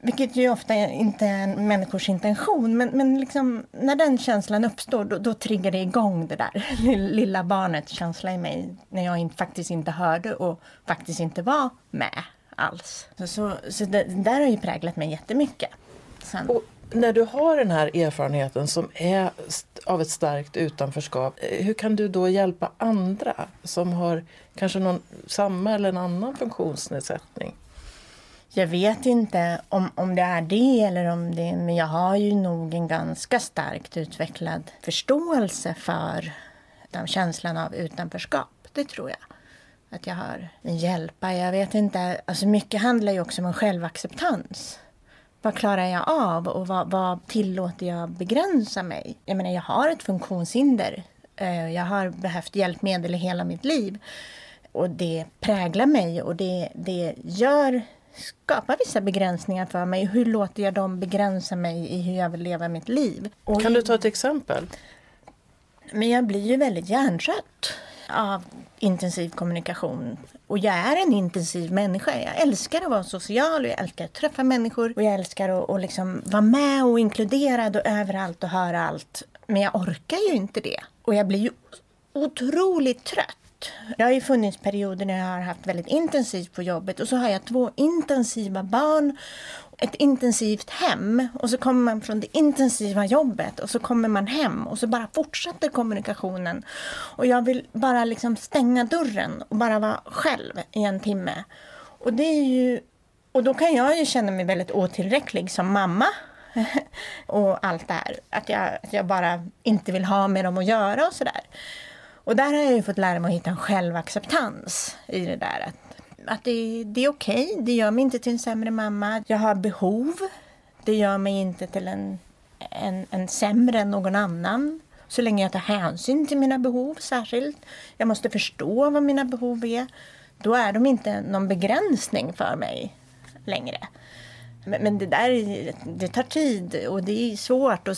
vilket 0.00 0.36
ju 0.36 0.50
ofta 0.50 0.74
inte 0.74 1.26
är 1.26 1.42
en 1.42 1.68
människors 1.68 2.08
intention. 2.08 2.76
Men, 2.76 2.88
men 2.88 3.20
liksom, 3.20 3.66
när 3.72 3.96
den 3.96 4.18
känslan 4.18 4.64
uppstår 4.64 5.04
då, 5.04 5.18
då 5.18 5.34
triggar 5.34 5.70
det 5.70 5.78
igång 5.78 6.26
det 6.26 6.36
där 6.36 6.66
lilla 6.96 7.44
barnets 7.44 7.92
känsla 7.92 8.32
i 8.32 8.38
mig. 8.38 8.76
När 8.88 9.04
jag 9.04 9.32
faktiskt 9.36 9.70
inte 9.70 9.90
hörde 9.90 10.34
och 10.34 10.60
faktiskt 10.86 11.20
inte 11.20 11.42
var 11.42 11.70
med 11.90 12.22
alls. 12.56 13.06
Så, 13.18 13.26
så, 13.26 13.52
så 13.70 13.84
det, 13.84 14.04
det 14.04 14.22
där 14.22 14.40
har 14.40 14.48
ju 14.48 14.58
präglat 14.58 14.96
mig 14.96 15.10
jättemycket. 15.10 15.70
Sen. 16.22 16.48
Och 16.48 16.62
när 16.92 17.12
du 17.12 17.22
har 17.22 17.56
den 17.56 17.70
här 17.70 17.96
erfarenheten 17.96 18.68
som 18.68 18.88
är 18.94 19.30
av 19.84 20.00
ett 20.00 20.10
starkt 20.10 20.56
utanförskap, 20.56 21.34
eh, 21.36 21.64
hur 21.64 21.74
kan 21.74 21.96
du 21.96 22.08
då 22.08 22.28
hjälpa 22.28 22.72
andra 22.78 23.48
som 23.62 23.92
har 23.92 24.24
kanske 24.54 24.78
någon 24.78 25.02
samma 25.26 25.72
eller 25.72 25.88
en 25.88 25.96
annan 25.96 26.36
funktionsnedsättning? 26.36 27.54
Jag 28.56 28.66
vet 28.66 29.06
inte 29.06 29.60
om, 29.68 29.90
om 29.94 30.14
det 30.14 30.22
är 30.22 30.42
det 30.42 30.80
eller 30.80 31.04
om 31.04 31.34
det 31.34 31.56
men 31.56 31.76
jag 31.76 31.86
har 31.86 32.16
ju 32.16 32.34
nog 32.34 32.74
en 32.74 32.88
ganska 32.88 33.40
starkt 33.40 33.96
utvecklad 33.96 34.62
förståelse 34.82 35.74
för 35.78 36.32
den 36.90 37.06
känslan 37.06 37.56
av 37.56 37.74
utanförskap. 37.74 38.48
Det 38.72 38.88
tror 38.88 39.10
jag 39.10 39.18
att 39.90 40.06
jag 40.06 40.14
har. 40.14 40.48
En 40.62 40.76
hjälpa, 40.76 41.32
jag 41.32 41.52
vet 41.52 41.74
inte. 41.74 42.20
Alltså 42.24 42.46
mycket 42.46 42.82
handlar 42.82 43.12
ju 43.12 43.20
också 43.20 43.42
om 43.42 43.46
en 43.46 43.52
självacceptans 43.52 44.78
vad 45.44 45.54
klarar 45.54 45.86
jag 45.86 46.08
av 46.08 46.48
och 46.48 46.66
vad, 46.66 46.90
vad 46.90 47.26
tillåter 47.26 47.86
jag 47.86 48.10
begränsa 48.10 48.82
mig? 48.82 49.16
Jag 49.24 49.36
menar, 49.36 49.50
jag 49.50 49.62
har 49.62 49.88
ett 49.88 50.02
funktionshinder. 50.02 51.02
Eh, 51.36 51.70
jag 51.70 51.84
har 51.84 52.10
behövt 52.10 52.56
hjälpmedel 52.56 53.14
i 53.14 53.18
hela 53.18 53.44
mitt 53.44 53.64
liv. 53.64 53.98
Och 54.72 54.90
det 54.90 55.24
präglar 55.40 55.86
mig 55.86 56.22
och 56.22 56.36
det, 56.36 56.68
det 56.74 57.14
gör, 57.24 57.82
skapar 58.14 58.76
vissa 58.78 59.00
begränsningar 59.00 59.66
för 59.66 59.84
mig. 59.84 60.06
Hur 60.06 60.24
låter 60.24 60.62
jag 60.62 60.74
dem 60.74 61.00
begränsa 61.00 61.56
mig 61.56 61.92
i 61.92 62.02
hur 62.02 62.14
jag 62.14 62.30
vill 62.30 62.42
leva 62.42 62.68
mitt 62.68 62.88
liv? 62.88 63.30
Och 63.44 63.62
kan 63.62 63.72
du 63.72 63.82
ta 63.82 63.94
ett 63.94 64.04
exempel? 64.04 64.66
Men 65.92 66.10
jag 66.10 66.24
blir 66.24 66.40
ju 66.40 66.56
väldigt 66.56 66.88
hjärntrött 66.88 67.74
av 68.08 68.44
intensiv 68.78 69.30
kommunikation. 69.30 70.16
Och 70.46 70.58
jag 70.58 70.74
är 70.74 71.02
en 71.06 71.12
intensiv 71.12 71.72
människa. 71.72 72.10
Jag 72.20 72.40
älskar 72.40 72.80
att 72.80 72.90
vara 72.90 73.04
social 73.04 73.64
och 73.64 73.70
jag 73.70 73.80
älskar 73.80 74.04
att 74.04 74.12
träffa 74.12 74.42
människor. 74.42 74.92
Och 74.96 75.02
jag 75.02 75.14
älskar 75.14 75.48
att, 75.48 75.68
och 75.68 75.80
liksom 75.80 76.22
vara 76.24 76.42
med 76.42 76.84
och 76.84 77.00
inkluderad 77.00 77.76
och 77.76 77.86
överallt 77.86 78.44
och 78.44 78.50
höra 78.50 78.88
allt. 78.88 79.22
Men 79.46 79.62
jag 79.62 79.74
orkar 79.74 80.30
ju 80.30 80.34
inte 80.34 80.60
det. 80.60 80.80
Och 81.02 81.14
jag 81.14 81.26
blir 81.26 81.38
ju 81.38 81.50
otroligt 82.12 83.04
trött. 83.04 83.36
Det 83.96 84.02
har 84.02 84.10
ju 84.10 84.20
funnits 84.20 84.56
perioder 84.56 85.06
när 85.06 85.18
jag 85.18 85.26
har 85.26 85.40
haft 85.40 85.66
väldigt 85.66 85.86
intensivt 85.86 86.52
på 86.52 86.62
jobbet 86.62 87.00
och 87.00 87.08
så 87.08 87.16
har 87.16 87.28
jag 87.28 87.44
två 87.44 87.70
intensiva 87.76 88.62
barn 88.62 89.16
ett 89.78 89.94
intensivt 89.94 90.70
hem 90.70 91.28
och 91.34 91.50
så 91.50 91.58
kommer 91.58 91.80
man 91.82 92.00
från 92.00 92.20
det 92.20 92.36
intensiva 92.36 93.06
jobbet 93.06 93.60
och 93.60 93.70
så 93.70 93.78
kommer 93.78 94.08
man 94.08 94.26
hem 94.26 94.66
och 94.66 94.78
så 94.78 94.86
bara 94.86 95.08
fortsätter 95.14 95.68
kommunikationen. 95.68 96.64
Och 97.16 97.26
jag 97.26 97.44
vill 97.44 97.66
bara 97.72 98.04
liksom 98.04 98.36
stänga 98.36 98.84
dörren 98.84 99.42
och 99.48 99.56
bara 99.56 99.78
vara 99.78 100.00
själv 100.04 100.60
i 100.72 100.84
en 100.84 101.00
timme. 101.00 101.44
Och 101.98 102.12
det 102.12 102.22
är 102.22 102.44
ju 102.44 102.80
och 103.32 103.44
då 103.44 103.54
kan 103.54 103.74
jag 103.74 103.98
ju 103.98 104.06
känna 104.06 104.32
mig 104.32 104.44
väldigt 104.44 104.70
otillräcklig 104.70 105.50
som 105.50 105.72
mamma 105.72 106.06
och 107.26 107.66
allt 107.66 107.88
det 107.88 107.94
här. 107.94 108.20
Att 108.30 108.48
jag, 108.48 108.78
att 108.82 108.92
jag 108.92 109.06
bara 109.06 109.46
inte 109.62 109.92
vill 109.92 110.04
ha 110.04 110.28
med 110.28 110.44
dem 110.44 110.58
att 110.58 110.64
göra 110.64 111.06
och 111.06 111.12
sådär. 111.12 111.40
Och 112.24 112.36
där 112.36 112.44
har 112.44 112.62
jag 112.62 112.72
ju 112.72 112.82
fått 112.82 112.98
lära 112.98 113.20
mig 113.20 113.28
att 113.28 113.40
hitta 113.40 113.50
en 113.50 113.56
självacceptans 113.56 114.96
i 115.06 115.26
det 115.26 115.36
där. 115.36 115.68
Att 115.68 115.84
att 116.26 116.44
det, 116.44 116.84
det 116.84 117.04
är 117.04 117.08
okej. 117.08 117.50
Okay. 117.52 117.64
Det 117.64 117.72
gör 117.72 117.90
mig 117.90 118.02
inte 118.02 118.18
till 118.18 118.32
en 118.32 118.38
sämre 118.38 118.70
mamma. 118.70 119.24
Jag 119.26 119.38
har 119.38 119.54
behov. 119.54 120.14
Det 120.84 120.94
gör 120.94 121.18
mig 121.18 121.40
inte 121.40 121.66
till 121.66 121.88
en, 121.88 122.18
en, 122.70 123.06
en 123.10 123.28
sämre 123.28 123.78
än 123.78 123.90
någon 123.90 124.14
annan. 124.14 124.80
Så 125.08 125.22
länge 125.22 125.42
jag 125.42 125.52
tar 125.52 125.58
hänsyn 125.58 126.26
till 126.26 126.38
mina 126.38 126.58
behov 126.58 126.94
särskilt. 127.00 127.56
Jag 127.96 128.08
måste 128.08 128.30
förstå 128.30 128.90
vad 128.90 129.02
mina 129.02 129.24
behov 129.24 129.64
är. 129.64 129.86
Då 130.38 130.54
är 130.54 130.72
de 130.72 130.86
inte 130.86 131.20
någon 131.20 131.48
begränsning 131.48 132.32
för 132.32 132.56
mig 132.56 132.94
längre. 133.44 133.78
Men, 134.64 134.82
men 134.82 134.98
det 134.98 135.06
där 135.06 135.72
det 135.86 136.08
tar 136.08 136.22
tid 136.22 136.86
och 136.88 137.02
det 137.04 137.32
är 137.32 137.36
svårt. 137.36 137.88
Och, 137.88 137.96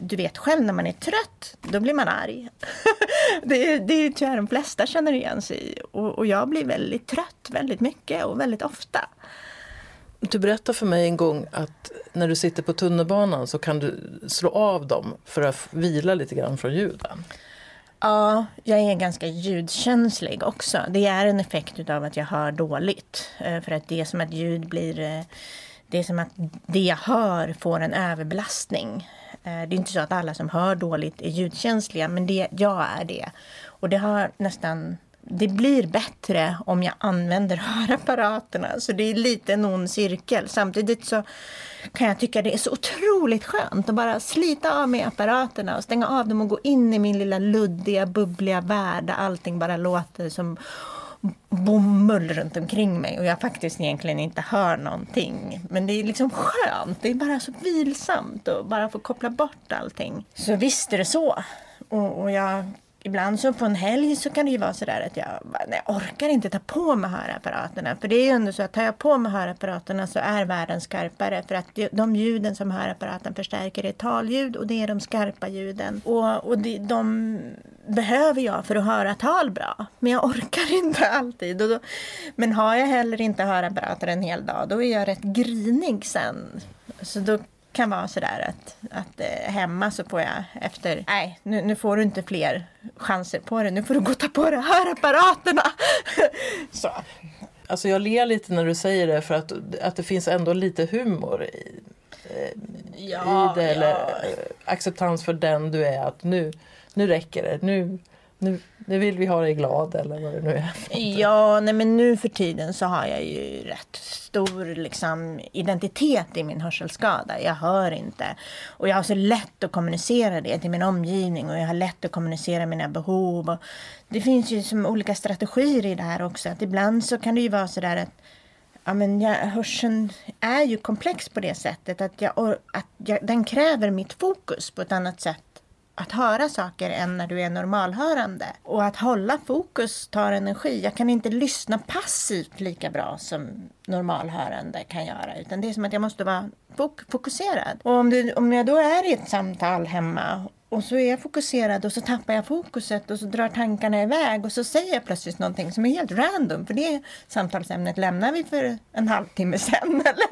du 0.00 0.16
vet 0.16 0.38
själv 0.38 0.64
när 0.64 0.72
man 0.72 0.86
är 0.86 0.92
trött, 0.92 1.56
då 1.60 1.80
blir 1.80 1.94
man 1.94 2.08
arg. 2.08 2.48
det, 3.42 3.78
det 3.88 3.94
är 3.94 4.10
tyvärr 4.10 4.36
de 4.36 4.46
flesta 4.46 4.86
känner 4.86 5.12
igen 5.12 5.42
sig 5.42 5.70
i. 5.70 5.80
Och, 5.92 6.18
och 6.18 6.26
jag 6.26 6.48
blir 6.48 6.64
väldigt 6.64 7.06
trött 7.06 7.48
väldigt 7.50 7.80
mycket 7.80 8.24
och 8.24 8.40
väldigt 8.40 8.62
ofta. 8.62 9.08
Du 10.20 10.38
berättade 10.38 10.78
för 10.78 10.86
mig 10.86 11.04
en 11.04 11.16
gång 11.16 11.46
att 11.52 11.90
när 12.12 12.28
du 12.28 12.36
sitter 12.36 12.62
på 12.62 12.72
tunnelbanan 12.72 13.46
så 13.46 13.58
kan 13.58 13.78
du 13.78 14.20
slå 14.28 14.50
av 14.50 14.86
dem 14.86 15.14
för 15.24 15.42
att 15.42 15.68
vila 15.70 16.14
lite 16.14 16.34
grann 16.34 16.58
från 16.58 16.74
ljuden. 16.74 17.24
Ja, 18.00 18.46
jag 18.64 18.78
är 18.78 18.94
ganska 18.94 19.26
ljudkänslig 19.26 20.42
också. 20.42 20.78
Det 20.88 21.06
är 21.06 21.26
en 21.26 21.40
effekt 21.40 21.90
av 21.90 22.04
att 22.04 22.16
jag 22.16 22.24
hör 22.24 22.52
dåligt. 22.52 23.30
Eh, 23.38 23.60
för 23.60 23.72
att 23.72 23.88
det 23.88 24.00
är 24.00 24.04
som 24.04 24.20
att 24.20 24.32
ljud 24.32 24.68
blir... 24.68 25.24
Det 25.90 25.98
är 25.98 26.02
som 26.02 26.18
att 26.18 26.32
det 26.66 26.78
jag 26.78 26.96
hör 26.96 27.54
får 27.60 27.80
en 27.80 27.94
överbelastning. 27.94 29.08
Eh, 29.44 29.68
det 29.68 29.74
är 29.74 29.74
inte 29.74 29.92
så 29.92 30.00
att 30.00 30.12
alla 30.12 30.34
som 30.34 30.48
hör 30.48 30.74
dåligt 30.74 31.22
är 31.22 31.28
ljudkänsliga, 31.28 32.08
men 32.08 32.26
det, 32.26 32.48
jag 32.50 32.86
är 33.00 33.04
det. 33.04 33.30
Och 33.64 33.88
det 33.88 33.96
har 33.96 34.30
nästan 34.36 34.96
det 35.30 35.48
blir 35.48 35.86
bättre 35.86 36.58
om 36.66 36.82
jag 36.82 36.94
använder 36.98 37.56
hörapparaterna. 37.66 38.80
Så 38.80 38.92
det 38.92 39.02
är 39.02 39.14
lite 39.14 39.52
en 39.52 39.64
ond 39.64 39.90
cirkel. 39.90 40.48
Samtidigt 40.48 41.04
så 41.04 41.22
kan 41.92 42.08
jag 42.08 42.18
tycka 42.18 42.42
det 42.42 42.54
är 42.54 42.58
så 42.58 42.70
otroligt 42.70 43.44
skönt 43.44 43.88
att 43.88 43.94
bara 43.94 44.20
slita 44.20 44.82
av 44.82 44.88
mig 44.88 45.02
apparaterna 45.02 45.76
och 45.76 45.84
stänga 45.84 46.06
av 46.08 46.28
dem 46.28 46.40
och 46.40 46.48
gå 46.48 46.58
in 46.62 46.94
i 46.94 46.98
min 46.98 47.18
lilla 47.18 47.38
luddiga, 47.38 48.06
bubbliga 48.06 48.60
värld 48.60 49.04
där 49.04 49.14
allting 49.14 49.58
bara 49.58 49.76
låter 49.76 50.28
som 50.28 50.56
bomull 51.48 52.28
runt 52.28 52.56
omkring 52.56 53.00
mig 53.00 53.18
och 53.18 53.24
jag 53.24 53.40
faktiskt 53.40 53.80
egentligen 53.80 54.18
inte 54.18 54.40
hör 54.40 54.76
någonting. 54.76 55.60
Men 55.70 55.86
det 55.86 55.92
är 55.92 56.04
liksom 56.04 56.30
skönt, 56.30 57.02
det 57.02 57.10
är 57.10 57.14
bara 57.14 57.40
så 57.40 57.52
vilsamt 57.62 58.48
att 58.48 58.66
bara 58.66 58.88
få 58.88 58.98
koppla 58.98 59.30
bort 59.30 59.72
allting. 59.72 60.24
Så 60.34 60.56
visst 60.56 60.92
är 60.92 60.98
det 60.98 61.04
så. 61.04 61.42
Och, 61.88 62.22
och 62.22 62.30
jag 62.30 62.64
ibland 63.08 63.40
så 63.40 63.52
på 63.52 63.64
en 63.64 63.74
helg 63.74 64.16
så 64.16 64.30
kan 64.30 64.46
det 64.46 64.52
ju 64.52 64.58
vara 64.58 64.74
sådär 64.74 65.06
att 65.06 65.16
jag, 65.16 65.26
nej, 65.68 65.82
jag 65.86 65.96
orkar 65.96 66.28
inte 66.28 66.50
ta 66.50 66.58
på 66.58 66.96
mig 66.96 67.10
hörapparaterna. 67.10 67.96
För 67.96 68.08
det 68.08 68.16
är 68.16 68.24
ju 68.24 68.30
ändå 68.30 68.52
så 68.52 68.62
att 68.62 68.72
tar 68.72 68.82
jag 68.82 68.98
på 68.98 69.18
mig 69.18 69.32
hörapparaterna 69.32 70.06
så 70.06 70.18
är 70.18 70.44
världen 70.44 70.80
skarpare. 70.80 71.42
För 71.48 71.54
att 71.54 71.66
de 71.92 72.16
ljuden 72.16 72.56
som 72.56 72.70
hörapparaten 72.70 73.34
förstärker 73.34 73.86
är 73.86 73.92
talljud 73.92 74.56
och 74.56 74.66
det 74.66 74.82
är 74.82 74.86
de 74.86 75.00
skarpa 75.00 75.48
ljuden. 75.48 76.00
Och, 76.04 76.44
och 76.44 76.58
de, 76.58 76.78
de 76.78 77.38
behöver 77.88 78.40
jag 78.40 78.64
för 78.66 78.76
att 78.76 78.84
höra 78.84 79.14
tal 79.14 79.50
bra. 79.50 79.86
Men 79.98 80.12
jag 80.12 80.24
orkar 80.24 80.74
inte 80.84 81.08
alltid. 81.08 81.62
Och 81.62 81.68
då, 81.68 81.78
men 82.36 82.52
har 82.52 82.76
jag 82.76 82.86
heller 82.86 83.20
inte 83.20 83.44
hörapparater 83.44 84.06
en 84.06 84.22
hel 84.22 84.46
dag 84.46 84.68
då 84.68 84.82
är 84.82 84.92
jag 84.92 85.08
rätt 85.08 85.22
grinig 85.22 86.06
sen. 86.06 86.60
Så 87.02 87.20
då 87.20 87.38
kan 87.78 87.90
vara 87.90 88.08
sådär 88.08 88.48
att, 88.48 88.76
att 88.90 89.20
eh, 89.20 89.52
hemma 89.52 89.90
så 89.90 90.04
får 90.04 90.20
jag 90.20 90.44
efter, 90.60 91.04
nej 91.06 91.40
nu, 91.42 91.62
nu, 91.62 91.76
får 91.76 91.96
du 91.96 92.02
inte 92.02 92.22
fler 92.22 92.66
chanser 92.96 93.40
på 93.40 93.62
det, 93.62 93.70
nu 93.70 93.82
får 93.82 93.94
du 93.94 94.00
gå 94.00 94.10
och 94.10 94.18
ta 94.18 94.28
på 94.28 94.50
dig 94.50 94.60
hörapparaterna. 94.60 95.62
så. 96.72 96.90
Alltså 97.66 97.88
jag 97.88 98.02
ler 98.02 98.26
lite 98.26 98.52
när 98.52 98.64
du 98.64 98.74
säger 98.74 99.06
det 99.06 99.20
för 99.20 99.34
att, 99.34 99.52
att 99.82 99.96
det 99.96 100.02
finns 100.02 100.28
ändå 100.28 100.52
lite 100.52 100.86
humor 100.86 101.44
i, 101.44 101.80
eh, 102.24 102.50
ja, 102.96 103.52
i 103.52 103.60
det. 103.60 103.66
Ja. 103.66 103.70
Eller 103.70 103.90
eh, 103.90 104.38
acceptans 104.64 105.24
för 105.24 105.32
den 105.32 105.70
du 105.70 105.86
är. 105.86 106.06
Att 106.06 106.24
nu, 106.24 106.52
nu 106.94 107.06
räcker 107.06 107.42
det. 107.42 107.58
Nu, 107.62 107.98
nu, 108.38 108.60
nu 108.88 108.98
vill 108.98 109.18
vi 109.18 109.26
ha 109.26 109.40
dig 109.40 109.54
glad 109.54 109.94
eller 109.94 110.20
vad 110.20 110.32
det 110.32 110.40
nu 110.40 110.50
är. 110.50 110.72
Ja, 111.20 111.60
nej 111.60 111.74
men 111.74 111.96
nu 111.96 112.16
för 112.16 112.28
tiden 112.28 112.74
så 112.74 112.86
har 112.86 113.06
jag 113.06 113.24
ju 113.24 113.62
rätt 113.64 113.96
stor 113.96 114.74
liksom, 114.74 115.40
identitet 115.52 116.36
i 116.36 116.44
min 116.44 116.60
hörselskada. 116.60 117.40
Jag 117.40 117.54
hör 117.54 117.90
inte. 117.90 118.24
Och 118.66 118.88
jag 118.88 118.96
har 118.96 119.02
så 119.02 119.14
lätt 119.14 119.64
att 119.64 119.72
kommunicera 119.72 120.40
det 120.40 120.58
till 120.58 120.70
min 120.70 120.82
omgivning 120.82 121.50
och 121.50 121.58
jag 121.58 121.66
har 121.66 121.74
lätt 121.74 122.04
att 122.04 122.12
kommunicera 122.12 122.66
mina 122.66 122.88
behov. 122.88 123.50
Och 123.50 123.58
det 124.08 124.20
finns 124.20 124.50
ju 124.50 124.62
som 124.62 124.86
olika 124.86 125.14
strategier 125.14 125.86
i 125.86 125.94
det 125.94 126.02
här 126.02 126.22
också. 126.22 126.48
Att 126.48 126.62
ibland 126.62 127.04
så 127.04 127.18
kan 127.18 127.34
det 127.34 127.40
ju 127.40 127.48
vara 127.48 127.68
så 127.68 127.80
där 127.80 127.96
att 127.96 128.22
ja, 128.84 128.94
men 128.94 129.20
jag, 129.20 129.34
hörseln 129.34 130.12
är 130.40 130.62
ju 130.62 130.76
komplex 130.76 131.28
på 131.28 131.40
det 131.40 131.54
sättet 131.54 132.00
att, 132.00 132.20
jag, 132.20 132.56
att 132.72 132.86
jag, 132.96 133.18
den 133.22 133.44
kräver 133.44 133.90
mitt 133.90 134.12
fokus 134.12 134.70
på 134.70 134.82
ett 134.82 134.92
annat 134.92 135.20
sätt 135.20 135.42
att 136.00 136.12
höra 136.12 136.48
saker 136.48 136.90
än 136.90 137.16
när 137.16 137.26
du 137.26 137.40
är 137.40 137.50
normalhörande. 137.50 138.46
Och 138.62 138.84
att 138.84 138.96
hålla 138.96 139.38
fokus 139.46 140.08
tar 140.08 140.32
energi. 140.32 140.80
Jag 140.84 140.94
kan 140.94 141.10
inte 141.10 141.28
lyssna 141.28 141.78
passivt 141.78 142.60
lika 142.60 142.90
bra 142.90 143.18
som 143.18 143.68
normalhörande 143.86 144.84
kan 144.84 145.06
göra. 145.06 145.36
Utan 145.40 145.60
det 145.60 145.68
är 145.68 145.72
som 145.72 145.84
att 145.84 145.92
jag 145.92 146.02
måste 146.02 146.24
vara 146.24 146.50
fokuserad. 147.08 147.80
Och 147.82 147.92
om, 147.92 148.10
du, 148.10 148.32
om 148.32 148.52
jag 148.52 148.66
då 148.66 148.76
är 148.76 149.10
i 149.10 149.12
ett 149.12 149.28
samtal 149.28 149.86
hemma 149.86 150.48
och 150.68 150.84
så 150.84 150.96
är 150.96 151.10
jag 151.10 151.20
fokuserad 151.20 151.84
och 151.84 151.92
så 151.92 152.00
tappar 152.00 152.34
jag 152.34 152.46
fokuset 152.46 153.10
och 153.10 153.18
så 153.18 153.26
drar 153.26 153.48
tankarna 153.48 154.02
iväg 154.02 154.44
och 154.44 154.52
så 154.52 154.64
säger 154.64 154.94
jag 154.94 155.04
plötsligt 155.04 155.38
någonting 155.38 155.72
som 155.72 155.86
är 155.86 155.90
helt 155.90 156.12
random. 156.12 156.66
För 156.66 156.74
det 156.74 157.02
samtalsämnet 157.28 157.98
lämnar 157.98 158.32
vi 158.32 158.44
för 158.44 158.78
en 158.92 159.08
halvtimme 159.08 159.58
sen. 159.58 160.00
Eller? 160.00 160.28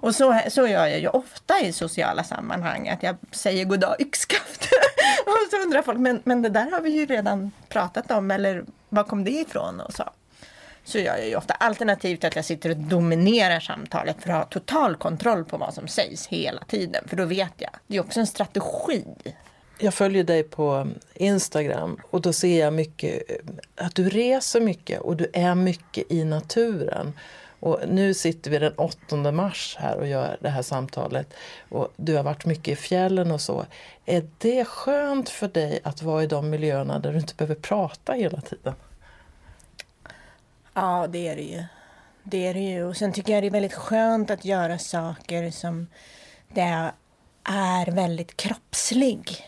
Och 0.00 0.14
så, 0.14 0.40
så 0.48 0.66
gör 0.66 0.86
jag 0.86 1.00
ju 1.00 1.08
ofta 1.08 1.60
i 1.60 1.72
sociala 1.72 2.24
sammanhang. 2.24 2.88
Att 2.88 3.02
jag 3.02 3.16
säger 3.30 3.64
goddag 3.64 3.96
yxskaft. 3.98 4.64
och 5.26 5.32
så 5.50 5.62
undrar 5.62 5.82
folk, 5.82 5.98
men, 5.98 6.22
men 6.24 6.42
det 6.42 6.48
där 6.48 6.70
har 6.70 6.80
vi 6.80 6.90
ju 6.90 7.06
redan 7.06 7.52
pratat 7.68 8.10
om. 8.10 8.30
Eller 8.30 8.64
var 8.88 9.04
kom 9.04 9.24
det 9.24 9.30
ifrån? 9.30 9.80
Och 9.80 9.92
så. 9.92 10.10
Så 10.84 10.98
gör 10.98 11.16
jag 11.16 11.28
ju 11.28 11.36
ofta. 11.36 11.54
Alternativt 11.54 12.24
att 12.24 12.36
jag 12.36 12.44
sitter 12.44 12.70
och 12.70 12.76
dominerar 12.76 13.60
samtalet 13.60 14.16
för 14.22 14.30
att 14.30 14.36
ha 14.36 14.44
total 14.44 14.96
kontroll 14.96 15.44
på 15.44 15.56
vad 15.56 15.74
som 15.74 15.88
sägs 15.88 16.26
hela 16.26 16.64
tiden. 16.64 17.04
För 17.08 17.16
då 17.16 17.24
vet 17.24 17.54
jag. 17.56 17.70
Det 17.86 17.96
är 17.96 18.00
också 18.00 18.20
en 18.20 18.26
strategi 18.26 19.04
jag 19.78 19.94
följer 19.94 20.24
dig 20.24 20.42
på 20.42 20.88
Instagram 21.14 22.00
och 22.10 22.20
då 22.20 22.32
ser 22.32 22.60
jag 22.60 22.72
mycket 22.72 23.30
eh, 23.30 23.36
att 23.86 23.94
du 23.94 24.08
reser 24.08 24.60
mycket 24.60 25.00
och 25.00 25.16
du 25.16 25.30
är 25.32 25.54
mycket 25.54 26.12
i 26.12 26.24
naturen. 26.24 27.12
Och 27.60 27.80
nu 27.88 28.14
sitter 28.14 28.50
vi 28.50 28.58
den 28.58 28.72
8 28.76 29.32
mars 29.32 29.76
här 29.80 29.96
och 29.96 30.06
gör 30.06 30.36
det 30.40 30.48
här 30.48 30.62
samtalet 30.62 31.34
och 31.68 31.92
du 31.96 32.16
har 32.16 32.22
varit 32.22 32.44
mycket 32.44 32.68
i 32.68 32.76
fjällen 32.76 33.30
och 33.30 33.40
så. 33.40 33.66
Är 34.06 34.28
det 34.38 34.64
skönt 34.64 35.28
för 35.28 35.48
dig 35.48 35.80
att 35.82 36.02
vara 36.02 36.22
i 36.22 36.26
de 36.26 36.50
miljöerna 36.50 36.98
där 36.98 37.12
du 37.12 37.18
inte 37.18 37.34
behöver 37.34 37.54
prata 37.54 38.12
hela 38.12 38.40
tiden? 38.40 38.74
Ja, 40.74 41.06
det 41.10 41.28
är 41.28 41.36
det 41.36 41.42
ju. 41.42 41.64
Det 42.22 42.46
är 42.46 42.54
det 42.54 42.60
ju. 42.60 42.84
Och 42.84 42.96
sen 42.96 43.12
tycker 43.12 43.32
jag 43.32 43.42
det 43.42 43.46
är 43.46 43.50
väldigt 43.50 43.74
skönt 43.74 44.30
att 44.30 44.44
göra 44.44 44.78
saker 44.78 45.50
som 45.50 45.86
det 46.48 46.90
är 47.44 47.90
väldigt 47.90 48.36
kroppslig 48.36 49.44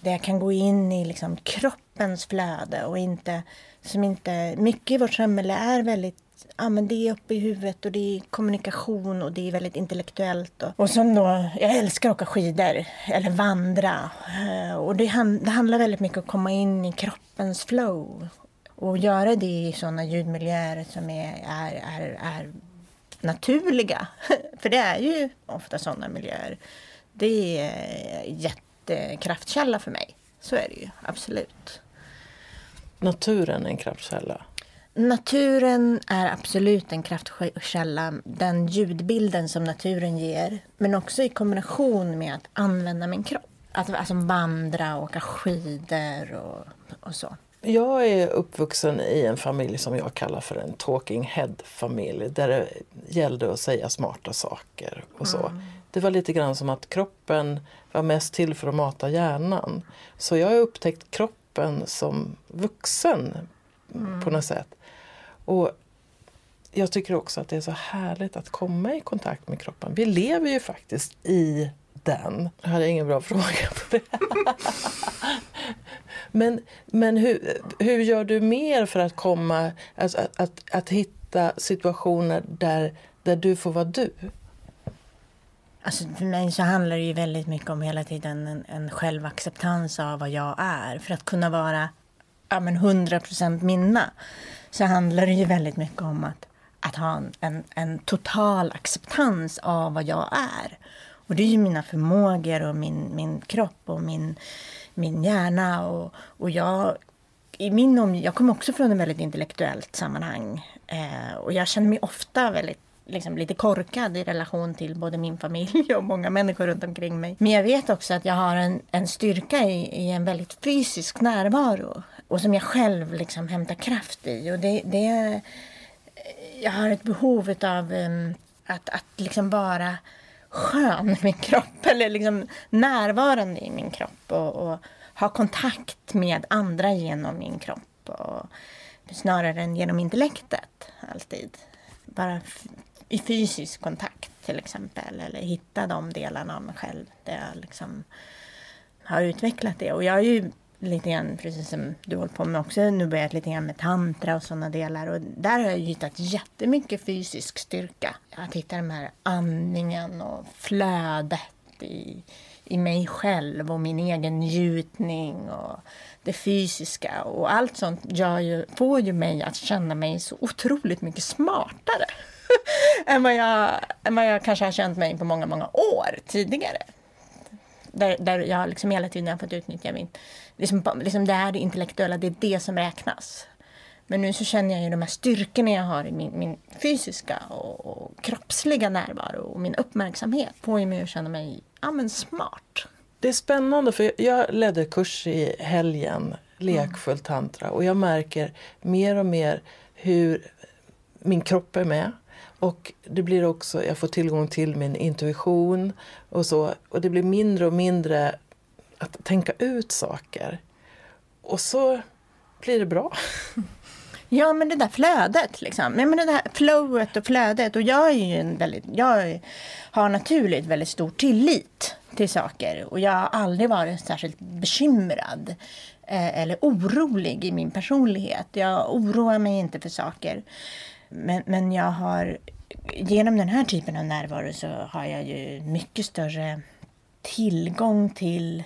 där 0.00 0.10
jag 0.10 0.22
kan 0.22 0.38
gå 0.38 0.52
in 0.52 0.92
i 0.92 1.04
liksom 1.04 1.36
kroppens 1.36 2.26
flöde 2.26 2.84
och 2.84 2.98
inte, 2.98 3.42
som 3.82 4.04
inte, 4.04 4.54
mycket 4.56 4.90
i 4.90 4.98
vårt 4.98 5.14
samhälle 5.14 5.54
är 5.54 5.82
väldigt 5.82 6.24
ja, 6.56 6.68
men 6.68 6.88
det 6.88 7.08
är 7.08 7.12
uppe 7.12 7.34
i 7.34 7.38
huvudet 7.38 7.84
och 7.84 7.92
det 7.92 8.16
är 8.16 8.20
kommunikation 8.20 9.22
och 9.22 9.32
det 9.32 9.48
är 9.48 9.52
väldigt 9.52 9.76
intellektuellt. 9.76 10.62
Och, 10.62 10.72
och 10.76 10.90
som 10.90 11.14
då, 11.14 11.50
jag 11.60 11.76
älskar 11.76 12.10
att 12.10 12.16
åka 12.16 12.26
skidor 12.26 12.84
eller 13.06 13.30
vandra. 13.30 14.10
Eh, 14.26 14.76
och 14.76 14.96
det, 14.96 15.06
hand, 15.06 15.44
det 15.44 15.50
handlar 15.50 15.78
väldigt 15.78 16.00
mycket 16.00 16.18
om 16.18 16.22
att 16.22 16.30
komma 16.30 16.50
in 16.50 16.84
i 16.84 16.92
kroppens 16.92 17.64
flow. 17.64 18.28
Och 18.74 18.98
göra 18.98 19.36
det 19.36 19.46
i 19.46 19.72
sådana 19.72 20.04
ljudmiljöer 20.04 20.84
som 20.90 21.10
är, 21.10 21.44
är, 21.48 21.82
är, 22.00 22.18
är 22.22 22.52
naturliga. 23.20 24.06
För 24.58 24.68
det 24.68 24.76
är 24.76 24.98
ju 24.98 25.28
ofta 25.46 25.78
sådana 25.78 26.08
miljöer. 26.08 26.58
Det 27.12 27.60
är 27.60 28.24
jätte 28.26 28.67
kraftkälla 29.20 29.78
för 29.78 29.90
mig. 29.90 30.16
Så 30.40 30.56
är 30.56 30.68
det 30.68 30.80
ju, 30.80 30.88
absolut. 31.02 31.80
Naturen 32.98 33.66
är 33.66 33.70
en 33.70 33.76
kraftkälla? 33.76 34.42
Naturen 34.94 36.00
är 36.06 36.32
absolut 36.32 36.92
en 36.92 37.02
kraftkälla. 37.02 38.14
Den 38.24 38.66
ljudbilden 38.66 39.48
som 39.48 39.64
naturen 39.64 40.18
ger. 40.18 40.58
Men 40.78 40.94
också 40.94 41.22
i 41.22 41.28
kombination 41.28 42.18
med 42.18 42.34
att 42.34 42.48
använda 42.52 43.06
min 43.06 43.22
kropp. 43.22 43.42
Att 43.72 43.94
alltså 43.94 44.14
vandra, 44.14 44.96
åka 44.96 45.20
skidor 45.20 46.32
och, 46.34 46.66
och 47.00 47.14
så. 47.14 47.36
Jag 47.60 48.06
är 48.06 48.28
uppvuxen 48.28 49.00
i 49.00 49.22
en 49.22 49.36
familj 49.36 49.78
som 49.78 49.96
jag 49.96 50.14
kallar 50.14 50.40
för 50.40 50.56
en 50.56 50.72
talking 50.72 51.22
head-familj. 51.22 52.28
Där 52.30 52.48
det 52.48 52.68
gällde 53.08 53.52
att 53.52 53.60
säga 53.60 53.88
smarta 53.88 54.32
saker 54.32 55.04
och 55.18 55.28
så. 55.28 55.46
Mm. 55.46 55.62
Det 55.90 56.00
var 56.00 56.10
lite 56.10 56.32
grann 56.32 56.56
som 56.56 56.68
att 56.68 56.90
kroppen 56.90 57.60
var 57.92 58.02
mest 58.02 58.34
till 58.34 58.54
för 58.54 58.68
att 58.68 58.74
mata 58.74 59.10
hjärnan. 59.10 59.82
Så 60.16 60.36
jag 60.36 60.48
har 60.48 60.56
upptäckt 60.56 61.10
kroppen 61.10 61.82
som 61.86 62.36
vuxen 62.48 63.48
mm. 63.94 64.22
på 64.22 64.30
något 64.30 64.44
sätt. 64.44 64.74
Och 65.44 65.70
jag 66.72 66.92
tycker 66.92 67.14
också 67.14 67.40
att 67.40 67.48
det 67.48 67.56
är 67.56 67.60
så 67.60 67.70
härligt 67.70 68.36
att 68.36 68.50
komma 68.50 68.94
i 68.94 69.00
kontakt 69.00 69.48
med 69.48 69.60
kroppen. 69.60 69.94
Vi 69.94 70.04
lever 70.04 70.50
ju 70.50 70.60
faktiskt 70.60 71.26
i 71.26 71.70
den. 71.92 72.48
Jag 72.62 72.68
hade 72.68 72.88
ingen 72.88 73.06
bra 73.06 73.20
fråga 73.20 73.70
på 73.74 73.96
det. 73.96 74.02
men 76.32 76.60
men 76.86 77.16
hur, 77.16 77.60
hur 77.78 77.98
gör 77.98 78.24
du 78.24 78.40
mer 78.40 78.86
för 78.86 79.00
att 79.00 79.16
komma, 79.16 79.72
alltså 79.94 80.18
att, 80.18 80.40
att, 80.40 80.64
att 80.72 80.88
hitta 80.88 81.52
situationer 81.56 82.42
där, 82.48 82.94
där 83.22 83.36
du 83.36 83.56
får 83.56 83.72
vara 83.72 83.84
du? 83.84 84.10
Alltså 85.88 86.04
för 86.16 86.24
mig 86.24 86.52
så 86.52 86.62
handlar 86.62 86.96
det 86.96 87.02
ju 87.02 87.12
väldigt 87.12 87.46
mycket 87.46 87.70
om 87.70 87.82
hela 87.82 88.04
tiden 88.04 88.46
en, 88.46 88.64
en 88.68 88.90
självacceptans 88.90 89.98
av 89.98 90.18
vad 90.18 90.30
jag 90.30 90.54
är. 90.58 90.98
För 90.98 91.14
att 91.14 91.24
kunna 91.24 91.50
vara 91.50 91.88
ja, 92.48 92.60
men 92.60 92.78
100% 92.78 93.62
minna 93.62 94.10
så 94.70 94.84
handlar 94.84 95.26
det 95.26 95.32
ju 95.32 95.44
väldigt 95.44 95.76
mycket 95.76 96.02
om 96.02 96.24
att, 96.24 96.46
att 96.80 96.96
ha 96.96 97.16
en, 97.16 97.32
en, 97.40 97.64
en, 97.74 97.98
total 97.98 98.72
acceptans 98.72 99.58
av 99.58 99.94
vad 99.94 100.04
jag 100.04 100.28
är. 100.32 100.78
Och 101.10 101.34
det 101.34 101.42
är 101.42 101.46
ju 101.46 101.58
mina 101.58 101.82
förmågor 101.82 102.62
och 102.62 102.76
min, 102.76 103.16
min 103.16 103.40
kropp 103.40 103.82
och 103.84 104.02
min, 104.02 104.36
min 104.94 105.24
hjärna. 105.24 105.86
Och, 105.86 106.14
och 106.16 106.50
jag, 106.50 106.96
i 107.58 107.70
min 107.70 107.98
om, 107.98 108.14
jag 108.14 108.34
kommer 108.34 108.52
också 108.52 108.72
från 108.72 108.92
ett 108.92 108.98
väldigt 108.98 109.20
intellektuellt 109.20 109.96
sammanhang. 109.96 110.66
Eh, 110.86 111.34
och 111.36 111.52
jag 111.52 111.68
känner 111.68 111.88
mig 111.88 111.98
ofta 112.02 112.50
väldigt 112.50 112.87
liksom 113.08 113.38
lite 113.38 113.54
korkad 113.54 114.16
i 114.16 114.24
relation 114.24 114.74
till 114.74 114.94
både 114.94 115.18
min 115.18 115.38
familj 115.38 115.94
och 115.96 116.04
många 116.04 116.30
människor 116.30 116.66
runt 116.66 116.84
omkring 116.84 117.20
mig. 117.20 117.36
Men 117.38 117.52
jag 117.52 117.62
vet 117.62 117.90
också 117.90 118.14
att 118.14 118.24
jag 118.24 118.34
har 118.34 118.56
en, 118.56 118.82
en 118.90 119.08
styrka 119.08 119.58
i, 119.58 120.06
i 120.06 120.10
en 120.10 120.24
väldigt 120.24 120.58
fysisk 120.64 121.20
närvaro 121.20 122.02
och 122.28 122.40
som 122.40 122.54
jag 122.54 122.62
själv 122.62 123.14
liksom 123.14 123.48
hämtar 123.48 123.74
kraft 123.74 124.26
i. 124.26 124.50
Och 124.50 124.58
det, 124.58 124.82
det, 124.84 125.40
jag 126.62 126.70
har 126.70 126.90
ett 126.90 127.02
behov 127.02 127.54
av 127.62 127.92
um, 127.92 128.34
att, 128.66 128.88
att 128.88 129.04
liksom 129.16 129.50
vara 129.50 129.96
skön 130.48 131.10
i 131.10 131.18
min 131.22 131.32
kropp 131.32 131.86
eller 131.86 132.08
liksom 132.08 132.46
närvarande 132.70 133.60
i 133.60 133.70
min 133.70 133.90
kropp 133.90 134.32
och, 134.32 134.56
och 134.56 134.78
ha 135.14 135.28
kontakt 135.28 136.14
med 136.14 136.46
andra 136.50 136.92
genom 136.92 137.38
min 137.38 137.58
kropp. 137.58 138.08
Och, 138.08 138.46
snarare 139.10 139.62
än 139.62 139.76
genom 139.76 139.98
intellektet 139.98 140.92
alltid. 141.12 141.58
Bara 142.04 142.40
i 143.08 143.18
fysisk 143.18 143.80
kontakt 143.80 144.30
till 144.46 144.58
exempel. 144.58 145.20
Eller 145.20 145.40
hitta 145.40 145.86
de 145.86 146.12
delarna 146.12 146.56
av 146.56 146.62
mig 146.62 146.74
själv 146.74 147.06
där 147.24 147.32
jag 147.32 147.60
liksom 147.60 148.04
har 149.02 149.22
utvecklat 149.22 149.78
det. 149.78 149.92
Och 149.92 150.04
jag 150.04 150.12
har 150.12 150.20
ju 150.20 150.50
lite 150.78 151.10
grann, 151.10 151.36
precis 151.36 151.68
som 151.68 151.94
du 152.04 152.16
håller 152.16 152.32
på 152.32 152.44
med 152.44 152.60
också, 152.60 152.90
nu 152.90 153.06
börjat 153.06 153.32
lite 153.32 153.50
grann 153.50 153.66
med 153.66 153.78
tantra 153.78 154.36
och 154.36 154.42
sådana 154.42 154.70
delar. 154.70 155.06
Och 155.06 155.20
där 155.20 155.58
har 155.58 155.70
jag 155.70 155.78
hittat 155.78 156.12
jättemycket 156.16 157.04
fysisk 157.04 157.58
styrka. 157.58 158.16
Att 158.36 158.54
hitta 158.54 158.76
den 158.76 158.90
här 158.90 159.10
andningen 159.22 160.22
och 160.22 160.44
flödet 160.54 161.40
i, 161.80 162.22
i 162.64 162.78
mig 162.78 163.06
själv 163.06 163.70
och 163.70 163.80
min 163.80 163.98
egen 163.98 164.40
njutning 164.40 165.50
och 165.50 165.80
det 166.22 166.32
fysiska. 166.32 167.22
Och 167.22 167.52
allt 167.52 167.76
sånt 167.76 168.00
gör 168.04 168.38
ju, 168.38 168.66
får 168.74 169.00
ju 169.00 169.12
mig 169.12 169.42
att 169.42 169.56
känna 169.56 169.94
mig 169.94 170.20
så 170.20 170.36
otroligt 170.40 171.00
mycket 171.00 171.24
smartare. 171.24 172.06
än, 173.06 173.22
vad 173.22 173.34
jag, 173.34 173.80
än 174.04 174.14
vad 174.14 174.26
jag 174.26 174.44
kanske 174.44 174.64
har 174.64 174.72
känt 174.72 174.98
mig 174.98 175.18
på 175.18 175.24
många, 175.24 175.46
många 175.46 175.66
år 175.66 176.18
tidigare. 176.26 176.78
Där, 177.92 178.16
där 178.18 178.38
jag 178.38 178.68
liksom 178.68 178.90
hela 178.90 179.08
tiden 179.08 179.28
har 179.28 179.38
fått 179.38 179.52
utnyttja 179.52 179.92
min... 179.92 180.08
Liksom, 180.56 180.82
liksom 181.02 181.26
det 181.26 181.32
är 181.32 181.52
det 181.52 181.58
intellektuella, 181.58 182.18
det 182.18 182.26
är 182.26 182.34
det 182.40 182.60
som 182.60 182.76
räknas. 182.76 183.46
Men 184.10 184.22
nu 184.22 184.32
så 184.32 184.44
känner 184.44 184.74
jag 184.74 184.84
ju 184.84 184.90
de 184.90 185.02
här 185.02 185.08
styrkorna 185.08 185.70
jag 185.70 185.82
har 185.82 186.04
i 186.04 186.12
min, 186.12 186.38
min 186.38 186.58
fysiska 186.82 187.42
och, 187.48 187.86
och, 187.86 188.22
kroppsliga 188.22 188.88
närvaro 188.88 189.42
och 189.42 189.60
min 189.60 189.74
uppmärksamhet 189.74 190.54
får 190.60 190.80
ju 190.80 190.86
mig 190.86 191.02
att 191.02 191.08
känna 191.08 191.28
mig 191.28 191.60
ja, 191.80 191.90
men 191.90 192.10
smart. 192.10 192.86
Det 193.20 193.28
är 193.28 193.32
spännande 193.32 193.92
för 193.92 194.12
jag 194.18 194.46
ledde 194.54 194.84
kurs 194.84 195.26
i 195.26 195.56
helgen, 195.58 196.34
lekfull 196.58 197.18
tantra 197.18 197.70
och 197.70 197.84
jag 197.84 197.96
märker 197.96 198.52
mer 198.80 199.16
och 199.16 199.26
mer 199.26 199.62
hur 199.94 200.52
min 201.18 201.40
kropp 201.40 201.76
är 201.76 201.84
med. 201.84 202.12
Och 202.58 202.92
det 203.04 203.22
blir 203.22 203.44
också, 203.44 203.84
jag 203.84 203.98
får 203.98 204.08
tillgång 204.08 204.48
till 204.48 204.76
min 204.76 204.96
intuition 204.96 205.92
och 206.28 206.46
så. 206.46 206.74
Och 206.88 207.00
det 207.00 207.10
blir 207.10 207.22
mindre 207.22 207.66
och 207.66 207.72
mindre 207.72 208.34
att 208.98 209.24
tänka 209.24 209.52
ut 209.58 209.92
saker. 209.92 210.58
Och 211.42 211.60
så 211.60 212.00
blir 212.60 212.78
det 212.78 212.86
bra. 212.86 213.12
Ja, 214.30 214.52
men 214.52 214.68
det 214.68 214.76
där 214.76 214.88
flödet 214.88 215.62
liksom. 215.62 215.92
Men 215.92 216.16
det 216.16 216.24
där 216.24 216.40
flowet 216.52 217.16
och 217.16 217.26
flödet. 217.26 217.76
Och 217.76 217.82
jag 217.82 218.08
är 218.08 218.12
ju 218.12 218.34
en 218.34 218.56
väldigt, 218.56 218.84
jag 218.92 219.40
har 219.90 220.08
naturligt 220.08 220.66
väldigt 220.66 220.88
stor 220.88 221.10
tillit 221.10 221.96
till 222.14 222.28
saker. 222.28 222.84
Och 222.90 223.00
jag 223.00 223.12
har 223.12 223.26
aldrig 223.26 223.68
varit 223.68 224.00
särskilt 224.00 224.38
bekymrad 224.38 225.54
eh, 226.06 226.38
eller 226.38 226.56
orolig 226.60 227.44
i 227.44 227.52
min 227.52 227.70
personlighet. 227.70 228.46
Jag 228.52 228.94
oroar 228.94 229.38
mig 229.38 229.58
inte 229.58 229.80
för 229.80 229.88
saker. 229.88 230.42
Men, 231.08 231.42
men 231.46 231.72
jag 231.72 231.90
har, 231.90 232.38
genom 232.94 233.36
den 233.36 233.48
här 233.48 233.64
typen 233.64 233.96
av 233.96 234.04
närvaro 234.04 234.52
så 234.52 234.66
har 234.66 235.04
jag 235.04 235.24
ju 235.24 235.60
mycket 235.60 236.06
större 236.06 236.60
tillgång 237.22 238.10
till 238.10 238.64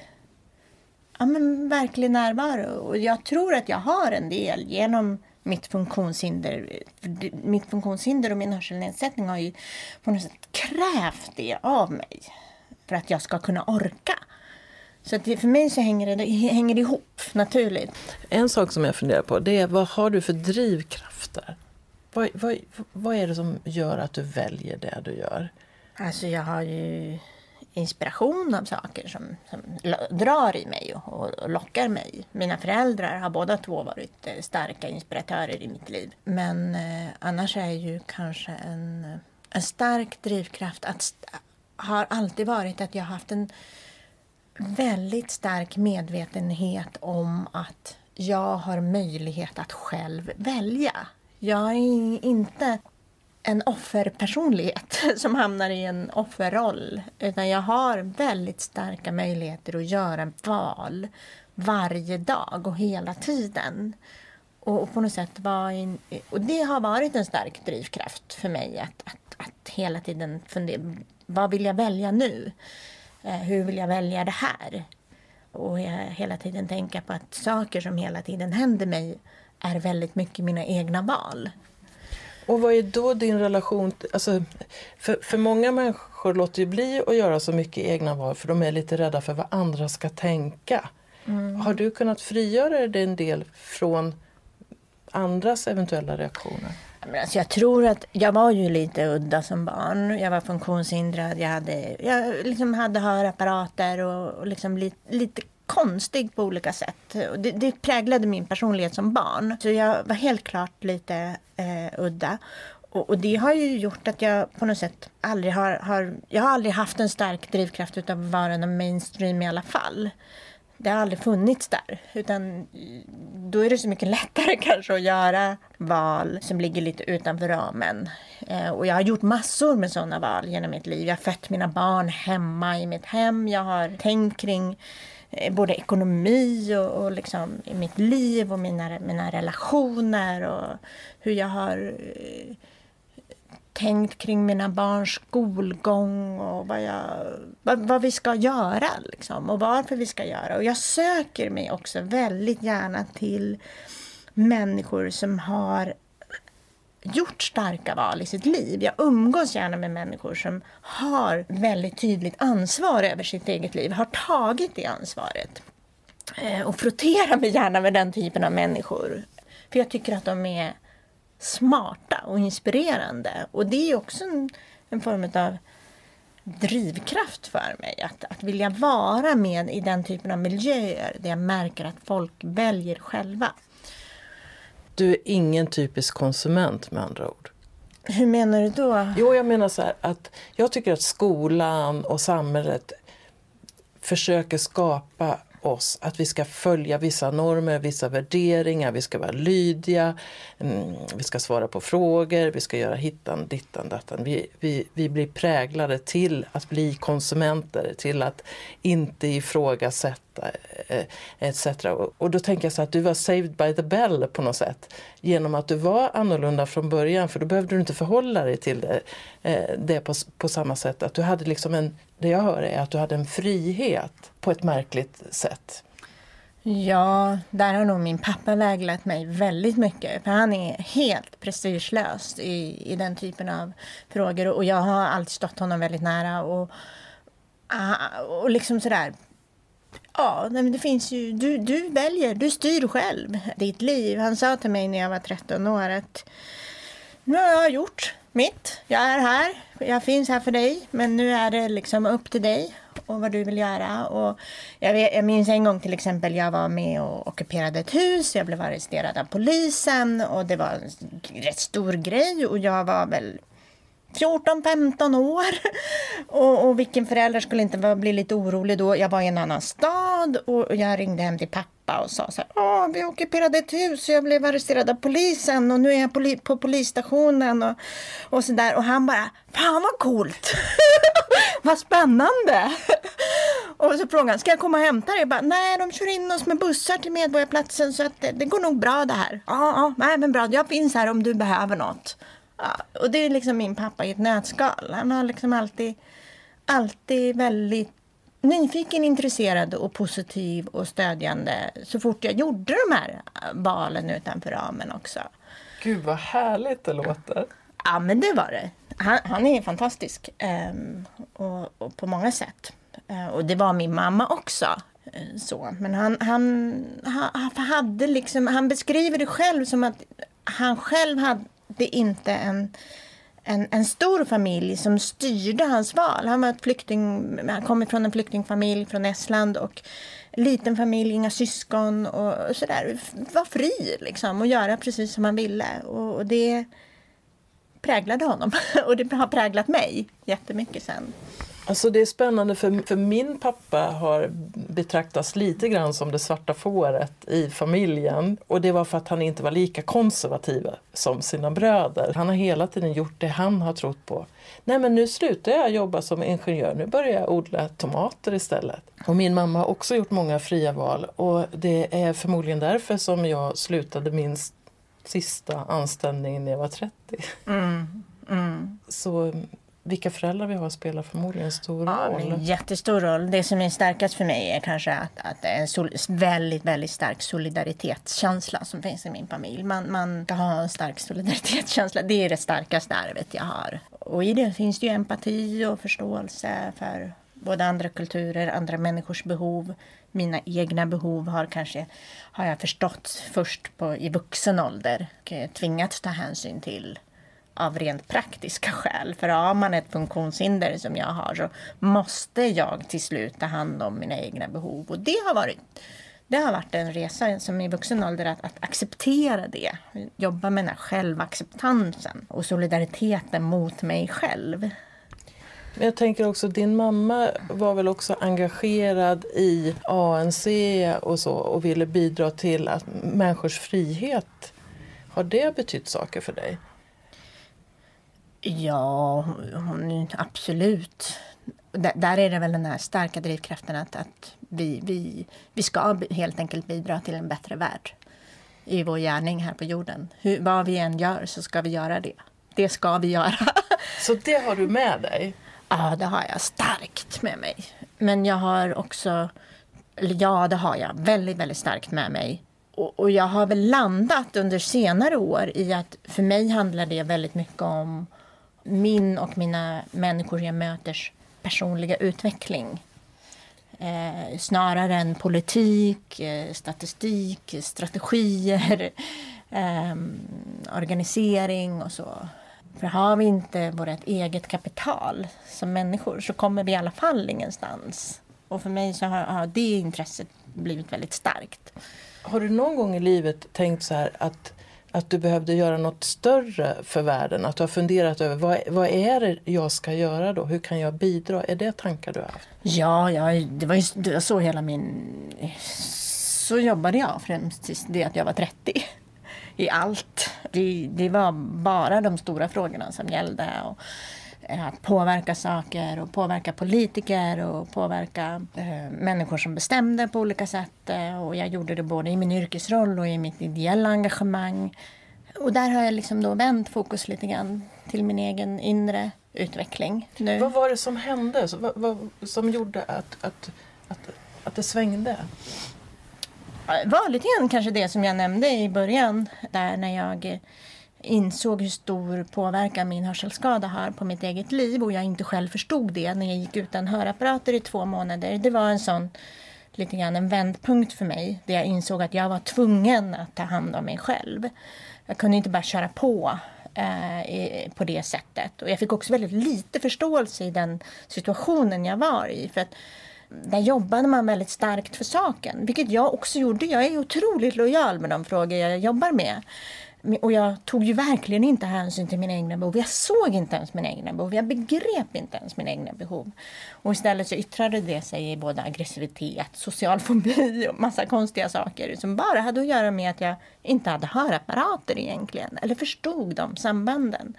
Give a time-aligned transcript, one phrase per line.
[1.19, 2.79] ja, men verklig närvaro.
[2.79, 6.83] Och jag tror att jag har en del genom mitt funktionshinder.
[7.43, 9.53] Mitt funktionshinder och min hörselnedsättning har ju
[10.05, 12.21] på något sätt krävt det av mig.
[12.87, 14.19] För att jag ska kunna orka.
[15.03, 18.17] Så att det, för mig så hänger det, det hänger det ihop naturligt.
[18.29, 21.57] En sak som jag funderar på det är vad har du för drivkrafter?
[22.13, 22.59] Vad, vad,
[22.93, 25.49] vad är det som gör att du väljer det du gör?
[25.95, 27.19] Alltså jag har ju
[27.73, 29.61] inspiration av saker som, som
[30.11, 32.25] drar i mig och, och, lockar mig.
[32.33, 36.15] Mina föräldrar har båda två varit eh, starka inspiratörer i mitt liv.
[36.25, 39.19] Men eh, annars är ju kanske en, eh,
[39.51, 41.15] en stark drivkraft att
[41.77, 43.51] har alltid varit att jag har haft en
[44.59, 51.07] väldigt stark medvetenhet om att jag har möjlighet att själv välja.
[51.45, 52.79] Jag är inte
[53.43, 57.03] en offerpersonlighet som hamnar i en offerroll.
[57.19, 61.09] Utan jag har väldigt starka möjligheter att göra val
[61.55, 63.93] varje dag och hela tiden.
[64.61, 65.99] Och, på något sätt var in,
[66.31, 70.97] och det har varit en stark drivkraft för mig att, att, att hela tiden fundera.
[71.27, 72.53] Vad vill jag välja nu?
[73.23, 74.85] Eh, hur vill jag välja det här?
[75.53, 75.79] Och
[76.09, 79.19] hela tiden tänka på att saker som hela tiden händer mig
[79.63, 81.51] är väldigt mycket mina egna val.
[82.47, 83.93] Och vad är då din relation?
[84.13, 84.43] Alltså,
[84.99, 88.63] för, för många människor låter ju bli att göra så mycket egna val för de
[88.63, 90.89] är lite rädda för vad andra ska tänka.
[91.27, 91.61] Mm.
[91.61, 94.15] Har du kunnat frigöra dig en del från
[95.11, 96.73] andras eventuella reaktioner?
[97.21, 100.19] Alltså jag tror att jag var ju lite udda som barn.
[100.19, 101.39] Jag var funktionshindrad.
[101.39, 105.43] Jag hade, jag liksom hade hörapparater och, och liksom lite, lite
[105.75, 107.17] konstig på olika sätt.
[107.39, 109.57] Det, det präglade min personlighet som barn.
[109.61, 112.39] Så jag var helt klart lite eh, udda.
[112.91, 116.43] Och, och, det har ju gjort att jag på något sätt aldrig har, har jag
[116.43, 120.11] har aldrig haft en stark drivkraft utav att vara någon mainstream i alla fall.
[120.77, 122.01] Det har aldrig funnits där.
[122.13, 122.67] Utan
[123.35, 128.09] då är det så mycket lättare kanske att göra val som ligger lite utanför ramen.
[128.47, 131.07] Eh, och jag har gjort massor med sådana val genom mitt liv.
[131.07, 133.49] Jag har fött mina barn hemma i mitt hem.
[133.49, 134.77] Jag har tänkt kring
[135.33, 140.77] Eh, både ekonomi och, och liksom i mitt liv och mina, mina relationer och
[141.21, 142.57] hur jag har eh,
[143.73, 147.05] tänkt kring mina barns skolgång och vad, jag,
[147.63, 150.57] vad, vad vi ska göra liksom, och varför vi ska göra.
[150.57, 153.59] Och jag söker mig också väldigt gärna till
[154.35, 155.95] människor som har
[157.03, 158.83] gjort starka val i sitt liv.
[158.83, 164.05] Jag umgås gärna med människor som har väldigt tydligt ansvar över sitt eget liv, har
[164.05, 165.63] tagit det ansvaret.
[166.37, 169.23] Eh, och frotterar mig gärna med den typen av människor.
[169.71, 170.73] För jag tycker att de är
[171.39, 173.47] smarta och inspirerande.
[173.51, 174.51] Och det är också en,
[174.91, 175.57] en form av
[176.45, 178.03] drivkraft för mig.
[178.03, 182.33] Att, att vilja vara med i den typen av miljöer där jag märker att folk
[182.41, 183.53] väljer själva.
[185.03, 187.51] Du är ingen typisk konsument med andra ord.
[188.05, 189.07] Hur menar du då?
[189.17, 192.93] Jo, jag menar så här att jag tycker att skolan och samhället
[194.01, 200.19] försöker skapa oss att vi ska följa vissa normer, vissa värderingar, vi ska vara lydiga,
[200.59, 204.25] mm, vi ska svara på frågor, vi ska göra hittan, dittan, dattan.
[204.25, 208.43] Vi, vi, vi blir präglade till att bli konsumenter, till att
[208.83, 210.32] inte ifrågasätta
[211.39, 211.67] etc.
[211.67, 214.57] Eh, och då tänker jag så att du var saved by the bell på något
[214.57, 218.57] sätt genom att du var annorlunda från början för då behövde du inte förhålla dig
[218.57, 219.01] till det,
[219.43, 221.03] eh, det på, på samma sätt.
[221.03, 224.51] Att du hade liksom en, det jag hör är att du hade en frihet på
[224.51, 225.85] ett märkligt sätt.
[226.65, 230.25] Ja, där har nog min pappa väglett mig väldigt mycket.
[230.25, 233.73] För han är helt prestigelös i, i den typen av
[234.09, 234.49] frågor.
[234.49, 236.43] Och jag har alltid stått honom väldigt nära.
[236.43, 236.71] Och,
[237.67, 239.13] ah, och liksom sådär.
[240.17, 244.19] Ja, det finns ju, du, du väljer, du styr själv ditt liv.
[244.19, 246.29] Han sa till mig när jag var 13 år att
[247.25, 248.81] nu har jag gjort mitt.
[248.87, 250.89] Jag är här, jag finns här för dig.
[250.91, 252.75] Men nu är det liksom upp till dig
[253.07, 254.07] och vad du vill göra.
[254.07, 254.39] Och
[254.79, 258.37] jag, vet, jag minns en gång till exempel, jag var med och ockuperade ett hus.
[258.37, 262.47] Jag blev arresterad av polisen och det var en rätt stor grej.
[262.47, 263.39] Och jag var väl
[264.19, 265.45] 14-15 år.
[266.29, 268.97] Och, och vilken förälder skulle inte bli lite orolig då?
[268.97, 272.41] Jag var i en annan stad och jag ringde hem till pappa och sa så
[272.41, 272.51] här.
[272.55, 276.13] Åh, vi ockuperade ett hus och jag blev arresterad av polisen och nu är jag
[276.13, 277.75] poli på polisstationen och,
[278.31, 278.77] och så där.
[278.77, 280.55] Och han bara, fan vad coolt!
[281.63, 282.73] vad spännande!
[283.77, 285.19] och så frågade han, ska jag komma och hämta dig?
[285.19, 288.45] Jag bara, nej de kör in oss med bussar till Medborgarplatsen så att det, det
[288.45, 289.41] går nog bra det här.
[289.47, 292.17] Ja, ja, nej men bra, jag finns här om du behöver något.
[292.63, 294.91] Ja, och det är liksom min pappa i ett nötskal.
[294.93, 295.95] Han har liksom alltid,
[296.67, 297.93] alltid väldigt
[298.41, 303.23] nyfiken, intresserad och positiv och stödjande så fort jag gjorde de här
[303.53, 305.21] valen utanför ramen också.
[305.83, 307.47] Gud vad härligt det låter.
[307.85, 308.71] Ja men det var det.
[308.97, 310.29] Han, han är fantastisk
[310.73, 312.73] um, och, och, på många sätt.
[313.11, 314.67] Uh, och det var min mamma också.
[315.07, 315.75] Uh, så.
[315.81, 320.03] Men han, han, han, han, hade liksom, han beskriver det själv som att
[320.45, 321.45] han själv hade
[321.79, 322.77] det inte en,
[323.45, 326.27] en, en stor familj som styrde hans val.
[326.27, 329.83] Han, var ett flykting, han kom från en flyktingfamilj från Estland och
[330.33, 332.99] liten familj, inga syskon och sådär.
[333.33, 335.67] Var fri liksom och göra precis som han ville.
[335.85, 336.65] Och, och det
[337.83, 338.53] präglade honom
[338.87, 341.13] och det har präglat mig jättemycket sen.
[341.67, 346.55] Alltså det är spännande för, för min pappa har betraktats lite grann som det svarta
[346.55, 348.37] fåret i familjen.
[348.47, 352.13] Och det var för att han inte var lika konservativ som sina bröder.
[352.15, 354.27] Han har hela tiden gjort det han har trott på.
[354.65, 358.83] Nej men nu slutar jag jobba som ingenjör, nu börjar jag odla tomater istället.
[359.07, 363.27] Och min mamma har också gjort många fria val och det är förmodligen därför som
[363.27, 364.37] jag slutade min
[365.05, 366.93] sista anställning när jag var 30.
[367.47, 368.03] Mm.
[368.31, 368.79] Mm.
[368.89, 369.33] Så
[369.83, 372.33] vilka föräldrar vi har spelar förmodligen en stor ja, roll.
[372.33, 373.31] En jättestor roll.
[373.31, 376.91] Det som är starkast för mig är kanske att, att det är en väldigt, väldigt
[376.91, 379.63] stark solidaritetskänsla som finns i min familj.
[379.63, 382.03] Man, man ska ha en stark solidaritetskänsla.
[382.03, 383.81] Det är det starkaste arvet jag har.
[383.91, 389.25] Och i det finns det ju empati och förståelse för både andra kulturer, andra människors
[389.25, 389.75] behov.
[390.11, 391.87] Mina egna behov har kanske
[392.33, 396.99] har jag förstått först på, i vuxen ålder och tvingats ta hänsyn till
[397.55, 399.15] av rent praktiska skäl.
[399.19, 403.83] För har man ett funktionshinder som jag har så måste jag till slut ta hand
[403.83, 404.87] om mina egna behov.
[404.89, 405.59] Och det har varit,
[406.27, 409.73] det har varit en resa som i vuxen ålder att, att acceptera det.
[410.17, 414.71] Jobba med den här självacceptansen och solidariteten mot mig själv.
[415.75, 420.47] Men jag tänker också, din mamma var väl också engagerad i ANC
[421.03, 424.53] och så och ville bidra till att människors frihet.
[425.11, 426.59] Har det betytt saker för dig?
[428.45, 429.25] Ja,
[430.13, 431.19] absolut.
[431.95, 436.39] Där är det väl den här starka drivkraften att, att vi, vi, vi ska helt
[436.39, 437.95] enkelt bidra till en bättre värld
[438.65, 440.09] i vår gärning här på jorden.
[440.21, 442.13] Hur, vad vi än gör så ska vi göra det.
[442.55, 443.39] det ska vi göra.
[444.01, 445.35] Så det har du med dig?
[445.69, 447.57] Ja, det har jag starkt med mig.
[447.99, 449.29] Men jag har också,
[449.97, 452.43] ja, det har jag väldigt, väldigt starkt med mig.
[452.75, 457.03] Och, och jag har väl landat under senare år i att för mig handlar det
[457.03, 458.07] väldigt mycket om
[458.63, 462.83] min och mina människor jag möters personliga utveckling.
[463.79, 468.91] Eh, snarare än politik, eh, statistik, strategier,
[469.51, 469.95] eh,
[470.77, 472.29] organisering och så.
[472.81, 477.31] För har vi inte vårt eget kapital som människor så kommer vi i alla fall
[477.31, 478.21] ingenstans.
[478.49, 481.73] Och för mig så har, har det intresset blivit väldigt starkt.
[482.23, 484.53] Har du någon gång i livet tänkt så här att,
[484.93, 487.45] att du behövde göra något större för världen?
[487.45, 490.45] Att du har funderat över vad, vad är det jag ska göra då?
[490.45, 491.43] Hur kan jag bidra?
[491.43, 492.49] Är det tankar du har haft?
[492.63, 495.55] Ja, jag, det var ju det var så hela min...
[496.49, 498.85] Så jobbade jag främst tills det att jag var 30
[499.57, 500.31] i allt.
[500.51, 503.49] Det, det var bara de stora frågorna som gällde.
[503.65, 503.79] Och,
[504.49, 510.91] att påverka saker och påverka politiker och påverka eh, människor som bestämde på olika sätt.
[510.91, 514.77] Eh, och jag gjorde det både i min yrkesroll och i mitt ideella engagemang.
[515.41, 520.09] Och där har jag liksom då vänt fokus lite grann till min egen inre utveckling.
[520.17, 520.39] Nu.
[520.39, 523.51] Vad var det som hände vad, vad, som gjorde att, att,
[523.89, 524.09] att,
[524.45, 525.17] att det svängde?
[526.67, 529.29] var lite grann kanske det som jag nämnde i början.
[529.51, 530.41] Där när jag
[531.03, 535.49] insåg hur stor påverkan min hörselskada har på mitt eget liv och jag inte själv
[535.49, 538.39] förstod det när jag gick utan hörapparater i två månader.
[538.39, 539.11] Det var en sån
[539.73, 543.43] lite grann en vändpunkt för mig där jag insåg att jag var tvungen att ta
[543.43, 544.49] hand om mig själv.
[545.07, 546.39] Jag kunde inte bara köra på
[546.75, 548.63] eh, på det sättet.
[548.63, 552.51] Och jag fick också väldigt lite förståelse i den situationen jag var i.
[552.55, 552.75] För att
[553.29, 555.67] där jobbade man väldigt starkt för saken.
[555.67, 556.67] Vilket jag också gjorde.
[556.67, 559.43] Jag är otroligt lojal med de frågor jag jobbar med.
[560.21, 562.77] Och jag tog ju verkligen inte hänsyn till mina egna behov.
[562.77, 564.35] Jag såg inte ens mina egna behov.
[564.35, 566.31] Jag begrep inte ens mina egna behov.
[566.71, 571.97] Och istället så yttrade det sig i både aggressivitet, social fobi och massa konstiga saker
[571.97, 575.59] som bara hade att göra med att jag inte hade hörapparater egentligen.
[575.63, 577.37] Eller förstod de sambanden.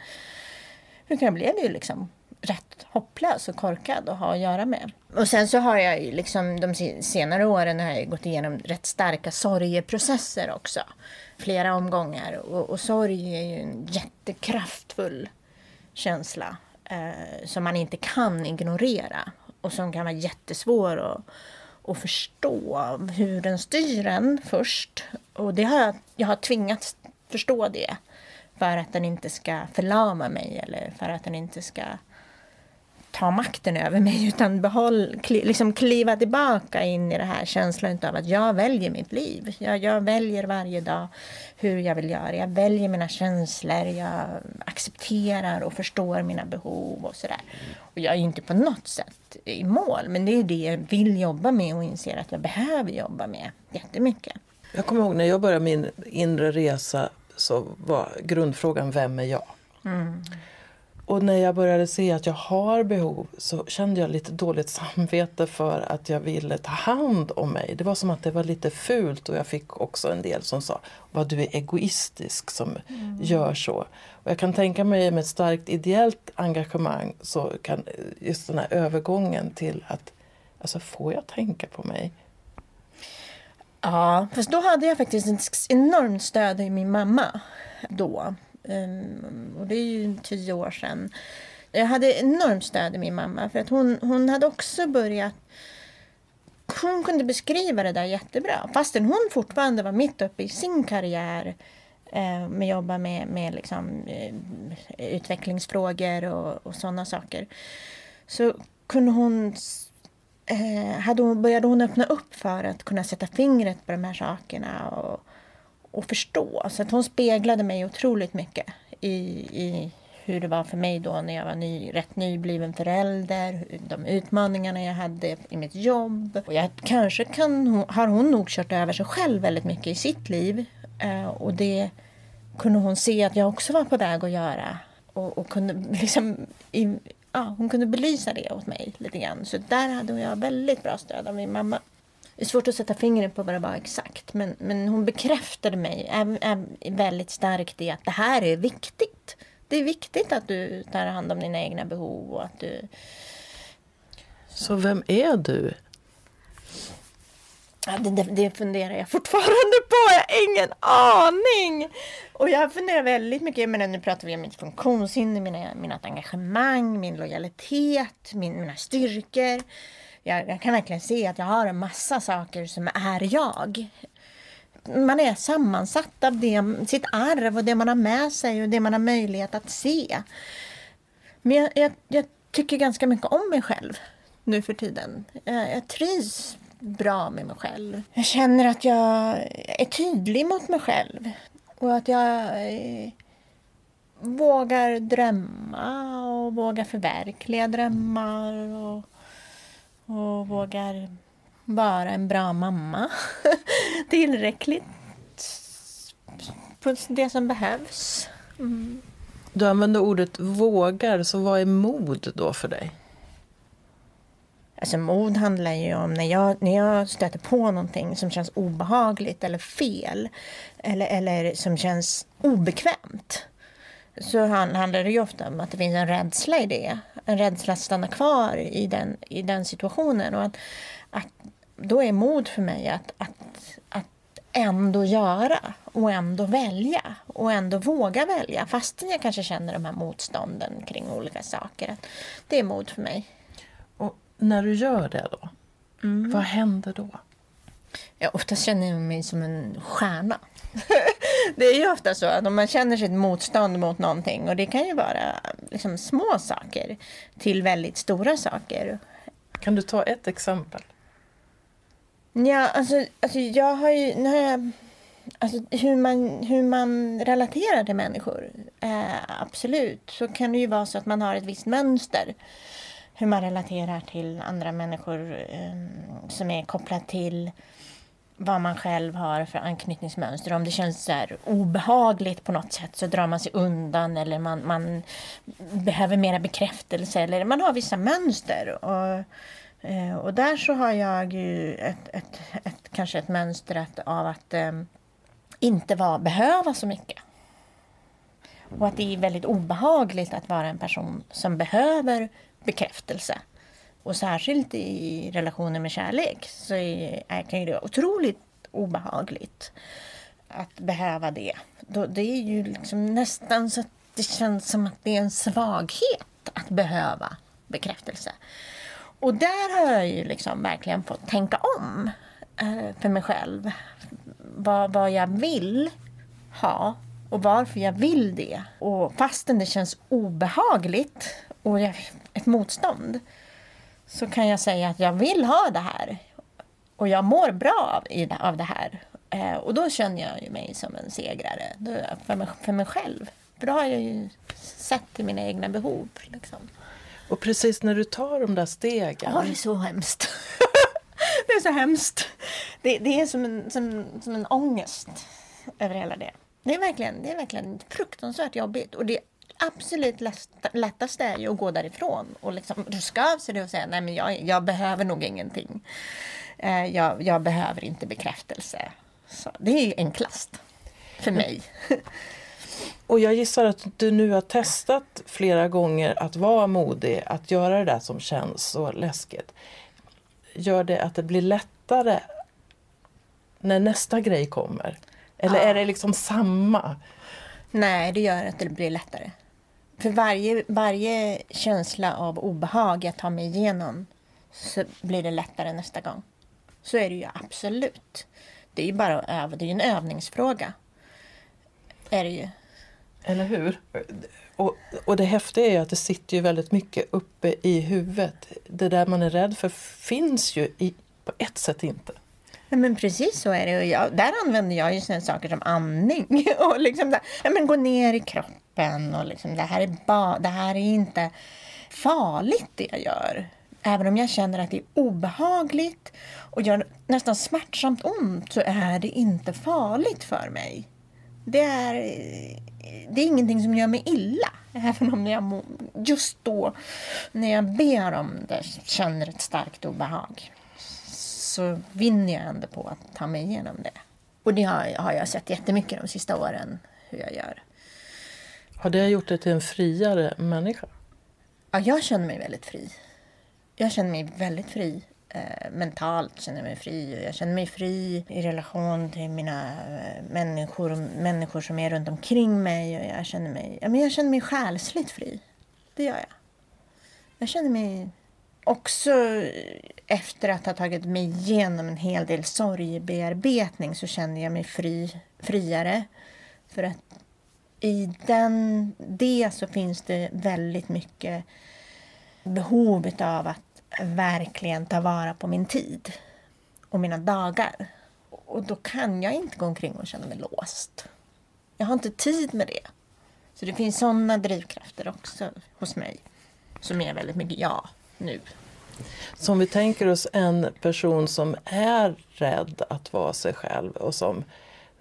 [1.07, 2.09] Jag blev ju liksom
[2.41, 4.91] rätt hopplös och korkad att ha att göra med.
[5.15, 8.85] Och sen så har jag ju liksom de senare åren har jag gått igenom rätt
[8.85, 10.79] starka sorgeprocesser också.
[11.43, 12.33] Flera omgångar.
[12.33, 15.29] Och, och sorg är ju en jättekraftfull
[15.93, 21.21] känsla eh, som man inte kan ignorera och som kan vara jättesvår att,
[21.89, 25.03] att förstå hur den styr en först.
[25.33, 26.95] Och det har jag, jag har tvingats
[27.29, 27.97] förstå det
[28.57, 31.83] för att den inte ska förlama mig eller för att den inte ska
[33.13, 37.99] ta makten över mig utan behåll, kli, liksom kliva tillbaka in i det här känslan
[38.03, 39.55] av att jag väljer mitt liv.
[39.59, 41.07] Jag, jag väljer varje dag
[41.57, 42.35] hur jag vill göra.
[42.35, 43.85] Jag väljer mina känslor.
[43.85, 44.25] Jag
[44.65, 47.41] accepterar och förstår mina behov och sådär.
[47.77, 51.21] Och jag är inte på något sätt i mål men det är det jag vill
[51.21, 54.33] jobba med och inser att jag behöver jobba med jättemycket.
[54.75, 59.43] Jag kommer ihåg när jag började min inre resa så var grundfrågan vem är jag?
[59.85, 60.23] Mm.
[61.05, 65.47] Och när jag började se att jag har behov så kände jag lite dåligt samvete
[65.47, 67.75] för att jag ville ta hand om mig.
[67.77, 70.61] Det var som att det var lite fult och jag fick också en del som
[70.61, 70.79] sa
[71.11, 73.19] vad du är egoistisk som mm.
[73.21, 73.85] gör så.
[74.23, 77.83] Och jag kan tänka mig med ett starkt ideellt engagemang så kan
[78.19, 80.11] just den här övergången till att
[80.59, 82.11] alltså får jag tänka på mig?
[83.81, 87.41] Ja, fast då hade jag faktiskt ett enormt stöd i min mamma
[87.89, 88.35] då.
[88.63, 91.13] Ehm, och det är ju tio år sedan.
[91.71, 95.33] Jag hade enormt stöd i min mamma för att hon, hon hade också börjat
[96.81, 98.69] hon kunde beskriva det där jättebra.
[98.73, 101.55] Fastän hon fortfarande var mitt uppe i sin karriär
[102.05, 104.35] eh, med att jobba med, med liksom, eh,
[104.97, 107.47] utvecklingsfrågor och, och sådana saker.
[108.27, 108.53] Så
[108.87, 109.55] kunde hon,
[110.45, 114.13] eh, hade hon, började hon öppna upp för att kunna sätta fingret på de här
[114.13, 114.89] sakerna.
[114.89, 115.25] Och,
[115.93, 116.67] och förstå.
[116.69, 118.65] Så att hon speglade mig otroligt mycket
[119.01, 119.13] i,
[119.51, 119.91] i
[120.25, 124.83] hur det var för mig då när jag var ny, rätt nybliven förälder, de utmaningarna
[124.83, 126.41] jag hade i mitt jobb.
[126.45, 130.29] Och jag, kanske kan, har hon nog kört över sig själv väldigt mycket i sitt
[130.29, 130.65] liv.
[130.99, 131.89] Eh, och det
[132.57, 134.77] kunde hon se att jag också var på väg att göra.
[135.13, 136.37] Och, och kunde liksom,
[136.71, 136.95] i,
[137.31, 139.45] ja, hon kunde belysa det åt mig lite grann.
[139.45, 141.79] Så där hade jag väldigt bra stöd av min mamma.
[142.35, 144.33] Det är svårt att sätta fingret på vad det var exakt.
[144.33, 149.37] Men, men hon bekräftade mig är, är väldigt starkt i att det här är viktigt.
[149.67, 152.87] Det är viktigt att du tar hand om dina egna behov och att du...
[154.49, 155.73] Så vem är du?
[157.85, 159.95] Ja, det, det, det funderar jag fortfarande på.
[160.09, 161.89] Jag har ingen aning.
[162.33, 163.69] Och jag funderar väldigt mycket.
[163.69, 169.63] Men nu pratar vi om mitt funktionshinder, mina, mina engagemang, min lojalitet, min, mina styrkor.
[170.23, 173.87] Jag, jag, kan verkligen se att jag har en massa saker som är jag.
[174.87, 178.79] Man är sammansatt av det, sitt arv och det man har med sig och det
[178.79, 180.23] man har möjlighet att se.
[181.41, 183.97] Men jag, jag, jag tycker ganska mycket om mig själv
[184.43, 185.25] nu för tiden.
[185.43, 188.01] Jag, jag trivs bra med mig själv.
[188.13, 189.37] Jag känner att jag
[189.79, 191.29] är tydlig mot mig själv.
[191.79, 193.09] Och att jag eh,
[194.19, 198.53] vågar drömma och vågar förverkliga drömmar.
[198.53, 199.03] Och,
[200.05, 201.09] och vågar
[201.65, 203.09] vara en bra mamma.
[204.09, 204.83] Tillräckligt
[206.83, 208.29] på det som behövs.
[208.59, 209.01] Mm.
[209.53, 212.91] Du använder ordet vågar, så vad är mod då för dig?
[214.75, 219.43] Alltså mod handlar ju om när jag, när jag stöter på någonting som känns obehagligt
[219.43, 220.29] eller fel.
[220.77, 223.45] Eller, eller som känns obekvämt.
[224.17, 226.99] Så handlar det ju ofta om att det finns en rädsla i det.
[227.25, 230.35] En rädsla att stanna kvar i den, i den situationen.
[230.35, 230.57] Och att,
[231.09, 231.27] att
[231.75, 237.77] då är mod för mig att, att, att ändå göra och ändå välja och ändå
[237.77, 241.97] våga välja fastän jag kanske känner de här motstånden kring olika saker.
[242.47, 243.27] Det är mod för mig
[244.43, 245.49] när du gör det då,
[246.03, 246.31] mm.
[246.31, 247.09] vad händer då?
[248.19, 250.39] Ja, oftast känner jag mig som en stjärna.
[251.55, 254.65] det är ju ofta så att om man känner sitt motstånd mot någonting och det
[254.65, 255.39] kan ju vara
[255.71, 256.97] liksom små saker
[257.39, 258.99] till väldigt stora saker.
[259.59, 260.81] Kan du ta ett exempel?
[262.33, 264.15] Ja, alltså, alltså jag har ju...
[264.15, 264.71] Nu har jag,
[265.39, 270.85] alltså, hur, man, hur man relaterar till människor, eh, absolut, så kan det ju vara
[270.85, 272.33] så att man har ett visst mönster
[273.15, 277.51] hur man relaterar till andra människor eh, som är kopplat till
[278.37, 280.53] vad man själv har för anknytningsmönster.
[280.53, 284.67] Om det känns så obehagligt på något sätt så drar man sig undan eller man,
[284.67, 285.03] man
[285.71, 288.85] behöver mera bekräftelse eller man har vissa mönster.
[288.85, 289.23] Och,
[289.89, 294.53] eh, och där så har jag ju ett, ett, ett kanske ett mönster av att
[294.53, 294.87] äm,
[295.59, 297.19] inte vara, behöva så mycket.
[298.79, 302.29] Och att det är väldigt obehagligt att vara en person som behöver
[302.63, 303.37] bekräftelse.
[304.03, 308.39] Och särskilt i relationer med kärlek så är, kan det vara otroligt
[308.71, 309.71] obehagligt
[310.47, 311.53] att behöva det.
[312.07, 316.49] det är ju liksom nästan så att det känns som att det är en svaghet
[316.53, 317.37] att behöva
[317.67, 318.31] bekräftelse.
[319.19, 322.09] Och där har jag ju liksom verkligen fått tänka om
[322.57, 323.71] eh, för mig själv.
[324.37, 325.89] Vad, vad jag vill
[326.61, 326.95] ha
[327.29, 328.63] och varför jag vill det.
[328.79, 331.79] Och fastän det känns obehagligt och
[332.33, 333.19] ett motstånd
[334.13, 336.17] så kan jag säga att jag vill ha det här.
[336.95, 338.03] Och jag mår bra
[338.39, 339.03] av det här.
[339.29, 341.63] Eh, och då känner jag mig som en segrare
[342.25, 343.29] för mig, för mig själv.
[343.59, 346.09] För då har jag ju sett till mina egna behov.
[346.23, 346.59] Liksom.
[347.29, 349.31] Och precis när du tar de där stegen.
[349.33, 350.29] Ja, det är så hemskt.
[351.47, 352.29] det är så hemskt.
[352.81, 355.09] Det, det är som en, som, som en ångest
[355.79, 356.31] över hela det.
[356.63, 358.95] Det är verkligen, det är verkligen fruktansvärt jobbigt.
[358.95, 359.19] Och det
[359.67, 360.21] absolut
[360.73, 364.01] lättaste är ju att gå därifrån och liksom ruska av sig det och säga nej
[364.01, 365.81] men jag, jag behöver nog ingenting.
[366.57, 368.91] Eh, jag, jag, behöver inte bekräftelse.
[369.27, 370.59] Så det är enklast
[371.19, 371.61] för mig.
[373.07, 377.79] Och jag gissar att du nu har testat flera gånger att vara modig, att göra
[377.79, 379.53] det där som känns så läskigt.
[380.53, 382.19] Gör det att det blir lättare
[383.59, 384.97] när nästa grej kommer?
[385.37, 385.61] Eller ja.
[385.61, 386.95] är det liksom samma?
[387.71, 389.31] Nej, det gör att det blir lättare.
[390.03, 394.05] För varje, varje känsla av obehag jag tar mig igenom
[394.51, 396.23] så blir det lättare nästa gång.
[396.81, 398.27] Så är det ju absolut.
[398.73, 400.73] Det är ju bara att öva, det är ju en övningsfråga.
[402.09, 402.47] Är det ju.
[403.23, 403.79] Eller hur?
[404.55, 408.47] Och, och det häftiga är ju att det sitter ju väldigt mycket uppe i huvudet.
[408.67, 410.93] Det där man är rädd för finns ju i,
[411.25, 412.13] på ett sätt inte.
[412.69, 413.77] Nej, men precis så är det.
[413.77, 416.27] Och jag, där använder jag ju sådana saker som andning.
[416.59, 418.53] Och liksom där, ja, men gå ner i kroppen.
[419.15, 421.29] Och liksom, det, här är ba, det här är inte
[421.89, 423.49] farligt det jag gör.
[423.81, 426.13] Även om jag känner att det är obehagligt
[426.51, 430.87] och gör nästan smärtsamt ont så är det inte farligt för mig.
[431.45, 431.93] Det är,
[433.09, 434.49] det är ingenting som gör mig illa.
[434.73, 435.61] Även om jag
[435.93, 436.73] just då,
[437.31, 440.51] när jag ber om det, känner ett starkt obehag
[441.07, 443.99] så vinner jag ändå på att ta mig igenom det.
[444.43, 447.62] Och det har, har jag sett jättemycket de sista åren hur jag gör.
[448.83, 450.87] Har det gjort dig till en friare människa?
[451.71, 452.89] Ja, jag känner mig väldigt fri.
[453.75, 455.01] Jag känner mig väldigt fri.
[455.29, 457.23] Eh, mentalt känner jag mig fri.
[457.25, 462.63] Jag känner mig fri i relation till mina eh, människor, människor som är runt omkring
[462.63, 462.99] mig.
[462.99, 465.39] Och jag, känner mig, ja, men jag känner mig själsligt fri.
[465.93, 466.33] Det gör jag.
[467.37, 468.09] Jag känner mig
[468.63, 469.47] också eh,
[470.07, 475.21] efter att ha tagit mig igenom en hel del sorgbearbetning så kände jag mig fri,
[475.39, 476.03] friare.
[476.67, 477.22] För att
[477.83, 481.43] i den, det så finns det väldigt mycket
[482.43, 486.13] behov av att verkligen ta vara på min tid
[486.89, 487.87] och mina dagar.
[488.29, 491.07] Och då kan jag inte gå omkring och känna mig låst.
[491.77, 492.87] Jag har inte tid med det.
[493.55, 496.17] Så det finns sådana drivkrafter också hos mig
[496.81, 498.39] som är väldigt mycket ja, nu.
[499.37, 504.15] Så om vi tänker oss en person som är rädd att vara sig själv och
[504.15, 504.43] som,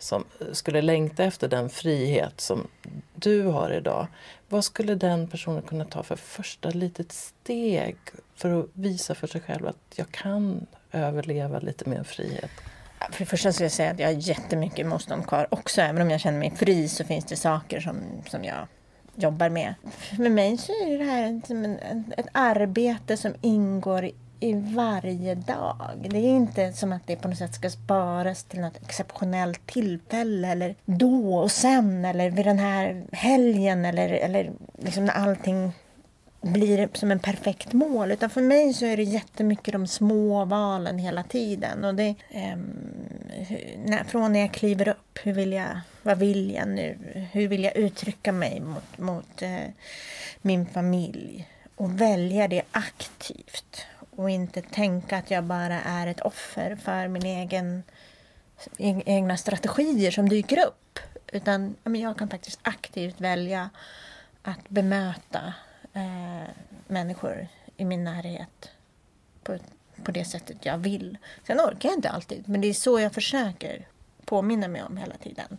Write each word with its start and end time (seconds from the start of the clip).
som 0.02 0.24
skulle 0.52 0.82
längta 0.82 1.24
efter 1.24 1.48
den 1.48 1.70
frihet 1.70 2.40
som 2.40 2.66
du 3.14 3.42
har 3.42 3.70
idag. 3.70 4.06
Vad 4.48 4.64
skulle 4.64 4.94
den 4.94 5.28
personen 5.28 5.62
kunna 5.62 5.84
ta 5.84 6.02
för 6.02 6.16
första 6.16 6.70
litet 6.70 7.12
steg 7.12 7.96
för 8.34 8.60
att 8.60 8.66
visa 8.72 9.14
för 9.14 9.26
sig 9.26 9.40
själv 9.40 9.66
att 9.66 9.94
jag 9.94 10.10
kan 10.10 10.66
överleva 10.92 11.58
lite 11.58 11.88
mer 11.88 12.02
frihet? 12.02 12.50
För 13.10 13.18
det 13.18 13.26
första 13.26 13.52
skulle 13.52 13.64
jag 13.64 13.72
säga 13.72 13.90
att 13.90 13.98
jag 13.98 14.06
har 14.06 14.28
jättemycket 14.28 14.86
motstånd 14.86 15.26
kvar 15.26 15.46
också. 15.50 15.80
Även 15.80 16.02
om 16.02 16.10
jag 16.10 16.20
känner 16.20 16.38
mig 16.38 16.50
fri 16.56 16.88
så 16.88 17.04
finns 17.04 17.24
det 17.24 17.36
saker 17.36 17.80
som, 17.80 17.96
som 18.30 18.44
jag 18.44 18.66
jobbar 19.14 19.48
med. 19.48 19.74
För 19.96 20.28
mig 20.30 20.58
så 20.58 20.72
är 20.72 20.98
det 20.98 21.04
här 21.04 21.38
ett, 21.38 22.18
ett 22.18 22.28
arbete 22.32 23.16
som 23.16 23.34
ingår 23.40 24.04
i 24.04 24.14
i 24.42 24.52
varje 24.54 25.34
dag. 25.34 25.90
Det 26.08 26.18
är 26.18 26.36
inte 26.36 26.72
som 26.72 26.92
att 26.92 27.06
det 27.06 27.16
på 27.16 27.28
något 27.28 27.38
sätt 27.38 27.54
ska 27.54 27.70
sparas 27.70 28.44
till 28.44 28.60
något 28.60 28.82
exceptionellt 28.82 29.66
tillfälle 29.66 30.48
eller 30.48 30.74
då 30.84 31.34
och 31.34 31.50
sen 31.50 32.04
eller 32.04 32.30
vid 32.30 32.46
den 32.46 32.58
här 32.58 33.04
helgen 33.12 33.84
eller, 33.84 34.08
eller 34.08 34.52
liksom 34.78 35.04
när 35.04 35.14
allting 35.14 35.72
blir 36.40 36.88
som 36.92 37.10
en 37.10 37.18
perfekt 37.18 37.72
mål. 37.72 38.12
Utan 38.12 38.30
för 38.30 38.40
mig 38.42 38.74
så 38.74 38.84
är 38.84 38.96
det 38.96 39.02
jättemycket 39.02 39.72
de 39.72 39.86
små 39.86 40.44
valen 40.44 40.98
hela 40.98 41.22
tiden. 41.22 41.84
Och 41.84 41.94
det, 41.94 42.14
eh, 42.30 42.56
när, 43.84 44.04
från 44.04 44.32
när 44.32 44.40
jag 44.40 44.52
kliver 44.52 44.88
upp, 44.88 45.18
hur 45.22 45.32
vill 45.32 45.52
jag, 45.52 45.80
vad 46.02 46.18
vill 46.18 46.54
jag 46.54 46.68
nu? 46.68 46.98
Hur 47.32 47.48
vill 47.48 47.64
jag 47.64 47.76
uttrycka 47.76 48.32
mig 48.32 48.60
mot, 48.60 48.98
mot 48.98 49.42
eh, 49.42 49.70
min 50.42 50.66
familj? 50.66 51.48
Och 51.76 52.00
välja 52.00 52.48
det 52.48 52.62
aktivt. 52.72 53.86
Och 54.16 54.30
inte 54.30 54.62
tänka 54.62 55.16
att 55.16 55.30
jag 55.30 55.44
bara 55.44 55.80
är 55.80 56.06
ett 56.06 56.20
offer 56.20 56.76
för 56.76 57.08
min 57.08 57.26
egen 57.26 57.82
egna 58.78 59.36
strategier 59.36 60.10
som 60.10 60.28
dyker 60.28 60.66
upp. 60.66 60.98
Utan 61.32 61.76
jag 61.84 62.18
kan 62.18 62.28
faktiskt 62.28 62.58
aktivt 62.62 63.20
välja 63.20 63.70
att 64.42 64.68
bemöta 64.68 65.54
eh, 65.92 66.48
människor 66.86 67.48
i 67.76 67.84
min 67.84 68.04
närhet 68.04 68.70
på, 69.42 69.58
på 70.04 70.10
det 70.10 70.24
sättet 70.24 70.66
jag 70.66 70.78
vill. 70.78 71.18
Sen 71.46 71.60
orkar 71.60 71.88
jag 71.88 71.98
inte 71.98 72.10
alltid, 72.10 72.48
men 72.48 72.60
det 72.60 72.68
är 72.68 72.74
så 72.74 73.00
jag 73.00 73.12
försöker 73.12 73.86
påminna 74.24 74.68
mig 74.68 74.82
om 74.82 74.96
hela 74.96 75.14
tiden. 75.14 75.58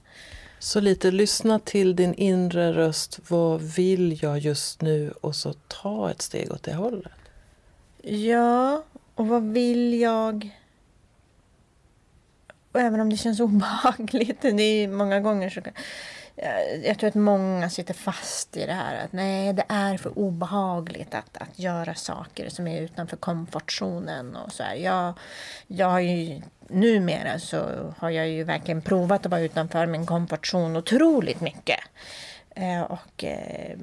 Så 0.60 0.80
lite 0.80 1.12
lyssna 1.12 1.60
till 1.60 1.95
din 1.95 2.14
inre 2.14 2.74
röst. 2.74 3.20
Vad 3.28 3.62
vill 3.62 4.24
jag 4.24 4.39
just 4.39 4.82
nu? 4.82 5.12
Och 5.22 5.36
så 5.36 5.54
ta 5.54 6.12
ett 6.12 6.22
steg 6.22 6.51
åt 6.51 6.64
det 6.64 6.74
hållet. 6.74 7.22
Ja, 8.06 8.84
och 9.16 9.28
vad 9.28 9.43
vill 9.43 9.99
jag? 10.01 10.60
Och 12.72 12.80
även 12.80 12.99
om 12.99 13.10
det 13.10 13.18
känns 13.18 13.39
obehagligt. 13.39 14.41
Det 14.41 14.64
är 14.64 14.88
många 14.88 15.20
gånger 15.20 15.49
så 15.49 15.62
jag 16.84 16.99
tror 16.99 17.08
att 17.08 17.16
många 17.16 17.70
sitter 17.70 17.93
fast 17.93 18.58
i 18.58 18.66
det 18.66 18.74
här 18.74 19.06
att 19.06 19.14
nej, 19.14 19.54
det 19.54 19.66
är 19.68 19.97
för 19.97 20.20
obehagligt 20.20 21.14
att, 21.14 21.38
att 21.38 21.60
göra 21.60 21.95
saker 21.95 22.49
som 22.49 22.68
är 22.68 22.82
utanför 22.82 23.18
komfortzonen 23.18 24.36
och 24.36 24.51
så 24.51 24.64
här. 24.64 24.76
Jag, 24.76 25.14
jag 25.68 25.89
har 25.89 25.99
ju, 25.99 26.41
numera 26.68 27.39
så 27.39 27.93
har 27.97 28.10
jag 28.10 28.30
ju 28.30 28.43
verkligen 28.43 28.82
provat 28.82 29.26
att 29.26 29.32
vara 29.32 29.41
utanför 29.41 29.86
min 29.86 30.06
komfortzon 30.06 30.76
otroligt 30.76 31.41
mycket. 31.41 31.80
Eh, 32.56 32.82
och 32.82 33.24
eh, 33.24 33.78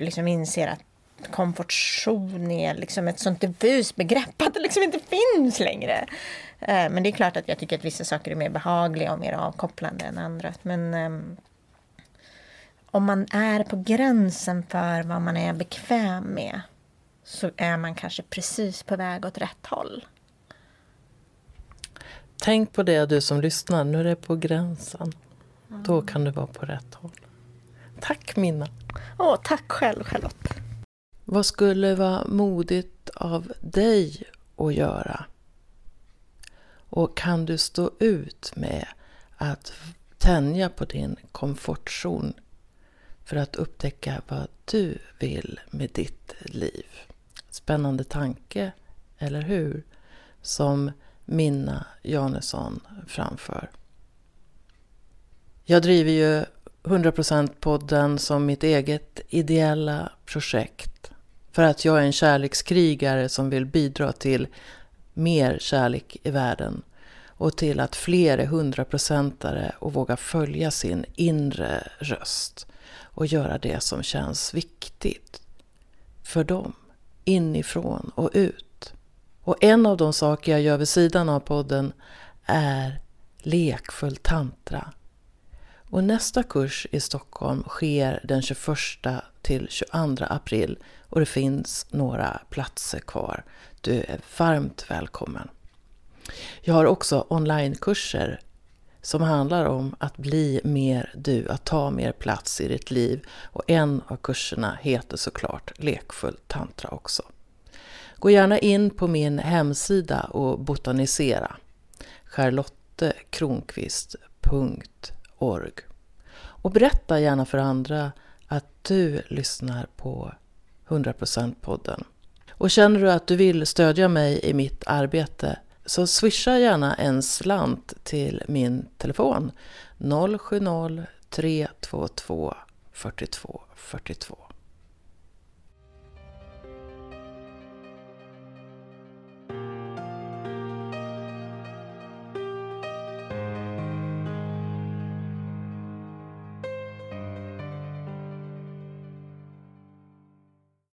liksom 0.00 0.28
inser 0.28 0.68
att 0.68 0.80
komfortzon 1.30 2.50
är 2.50 2.74
liksom 2.74 3.08
ett 3.08 3.18
sånt 3.18 3.40
diffust 3.40 3.96
begrepp 3.96 4.42
att 4.42 4.54
det 4.54 4.60
liksom 4.60 4.82
inte 4.82 4.98
finns 4.98 5.60
längre. 5.60 6.06
Eh, 6.60 6.90
men 6.90 7.02
det 7.02 7.08
är 7.08 7.12
klart 7.12 7.36
att 7.36 7.48
jag 7.48 7.58
tycker 7.58 7.78
att 7.78 7.84
vissa 7.84 8.04
saker 8.04 8.30
är 8.30 8.34
mer 8.34 8.50
behagliga 8.50 9.12
och 9.12 9.18
mer 9.18 9.32
avkopplande 9.32 10.04
än 10.04 10.18
andra. 10.18 10.54
Men 10.62 10.94
um, 10.94 11.36
om 12.90 13.04
man 13.04 13.26
är 13.30 13.64
på 13.64 13.82
gränsen 13.86 14.62
för 14.68 15.02
vad 15.02 15.22
man 15.22 15.36
är 15.36 15.52
bekväm 15.52 16.24
med 16.24 16.60
så 17.24 17.50
är 17.56 17.76
man 17.76 17.94
kanske 17.94 18.22
precis 18.22 18.82
på 18.82 18.96
väg 18.96 19.24
åt 19.24 19.38
rätt 19.38 19.66
håll. 19.66 20.04
Tänk 22.40 22.72
på 22.72 22.82
det 22.82 23.06
du 23.06 23.20
som 23.20 23.40
lyssnar, 23.40 23.84
nu 23.84 24.00
är 24.00 24.04
det 24.04 24.16
på 24.16 24.36
gränsen. 24.36 25.12
Mm. 25.70 25.82
Då 25.82 26.02
kan 26.02 26.24
du 26.24 26.30
vara 26.30 26.46
på 26.46 26.66
rätt 26.66 26.94
håll. 26.94 27.20
Tack 28.00 28.36
Minna! 28.36 28.68
Åh, 29.18 29.36
tack 29.42 29.64
själv 29.68 30.04
Charlotte! 30.04 30.67
Vad 31.30 31.46
skulle 31.46 31.94
vara 31.94 32.24
modigt 32.28 33.10
av 33.10 33.52
dig 33.60 34.22
att 34.56 34.74
göra? 34.74 35.24
Och 36.72 37.16
kan 37.16 37.46
du 37.46 37.58
stå 37.58 37.90
ut 37.98 38.52
med 38.56 38.86
att 39.36 39.72
tänja 40.18 40.68
på 40.68 40.84
din 40.84 41.16
komfortzon 41.32 42.32
för 43.24 43.36
att 43.36 43.56
upptäcka 43.56 44.22
vad 44.28 44.48
du 44.64 44.98
vill 45.18 45.60
med 45.70 45.90
ditt 45.90 46.34
liv? 46.40 46.86
Spännande 47.50 48.04
tanke, 48.04 48.72
eller 49.18 49.42
hur? 49.42 49.84
Som 50.42 50.90
Minna 51.24 51.86
Janesson 52.02 52.80
framför. 53.06 53.70
Jag 55.64 55.82
driver 55.82 56.10
ju 56.10 56.44
100% 56.82 57.50
podden 57.60 58.18
som 58.18 58.46
mitt 58.46 58.62
eget 58.62 59.20
ideella 59.28 60.12
projekt. 60.26 60.97
För 61.58 61.62
att 61.62 61.84
jag 61.84 61.98
är 61.98 62.02
en 62.02 62.12
kärlekskrigare 62.12 63.28
som 63.28 63.50
vill 63.50 63.66
bidra 63.66 64.12
till 64.12 64.46
mer 65.14 65.58
kärlek 65.60 66.16
i 66.22 66.30
världen 66.30 66.82
och 67.26 67.56
till 67.56 67.80
att 67.80 67.96
fler 67.96 68.38
är 68.38 68.46
hundraprocentare 68.46 69.72
och 69.78 69.92
vågar 69.92 70.16
följa 70.16 70.70
sin 70.70 71.04
inre 71.14 71.88
röst 71.98 72.66
och 73.02 73.26
göra 73.26 73.58
det 73.58 73.82
som 73.82 74.02
känns 74.02 74.54
viktigt 74.54 75.42
för 76.22 76.44
dem, 76.44 76.72
inifrån 77.24 78.10
och 78.14 78.30
ut. 78.32 78.92
Och 79.42 79.64
en 79.64 79.86
av 79.86 79.96
de 79.96 80.12
saker 80.12 80.52
jag 80.52 80.60
gör 80.60 80.76
vid 80.76 80.88
sidan 80.88 81.28
av 81.28 81.40
podden 81.40 81.92
är 82.44 83.00
lekfull 83.38 84.16
tantra. 84.16 84.92
Och 85.90 86.04
nästa 86.04 86.42
kurs 86.42 86.86
i 86.90 87.00
Stockholm 87.00 87.64
sker 87.68 88.20
den 88.24 88.42
21 88.42 88.78
till 89.42 89.66
22 89.70 90.24
april 90.28 90.78
och 91.08 91.20
det 91.20 91.26
finns 91.26 91.86
några 91.90 92.40
platser 92.50 92.98
kvar. 92.98 93.44
Du 93.80 93.92
är 93.92 94.20
varmt 94.38 94.84
välkommen. 94.88 95.48
Jag 96.62 96.74
har 96.74 96.84
också 96.84 97.26
onlinekurser 97.28 98.40
som 99.02 99.22
handlar 99.22 99.64
om 99.64 99.96
att 99.98 100.16
bli 100.16 100.60
mer 100.64 101.12
du, 101.14 101.48
att 101.48 101.64
ta 101.64 101.90
mer 101.90 102.12
plats 102.12 102.60
i 102.60 102.68
ditt 102.68 102.90
liv. 102.90 103.26
Och 103.52 103.62
en 103.66 104.02
av 104.06 104.16
kurserna 104.16 104.78
heter 104.80 105.16
såklart 105.16 105.72
Lekfull 105.76 106.36
tantra 106.46 106.90
också. 106.90 107.22
Gå 108.16 108.30
gärna 108.30 108.58
in 108.58 108.90
på 108.90 109.06
min 109.06 109.38
hemsida 109.38 110.22
och 110.22 110.60
botanisera 110.60 111.56
org. 115.38 115.72
Och 116.38 116.70
berätta 116.70 117.20
gärna 117.20 117.44
för 117.44 117.58
andra 117.58 118.12
att 118.46 118.66
du 118.82 119.22
lyssnar 119.28 119.86
på 119.96 120.32
100% 120.88 121.54
podden. 121.60 122.04
Och 122.50 122.70
känner 122.70 123.00
du 123.00 123.12
att 123.12 123.26
du 123.26 123.36
vill 123.36 123.66
stödja 123.66 124.08
mig 124.08 124.40
i 124.42 124.54
mitt 124.54 124.84
arbete 124.86 125.58
så 125.86 126.06
swisha 126.06 126.58
gärna 126.58 126.94
en 126.94 127.22
slant 127.22 127.94
till 128.02 128.42
min 128.48 128.88
telefon 128.96 129.52
070 130.38 131.02
322 131.30 132.54
42 132.92 133.60
42. 133.74 134.47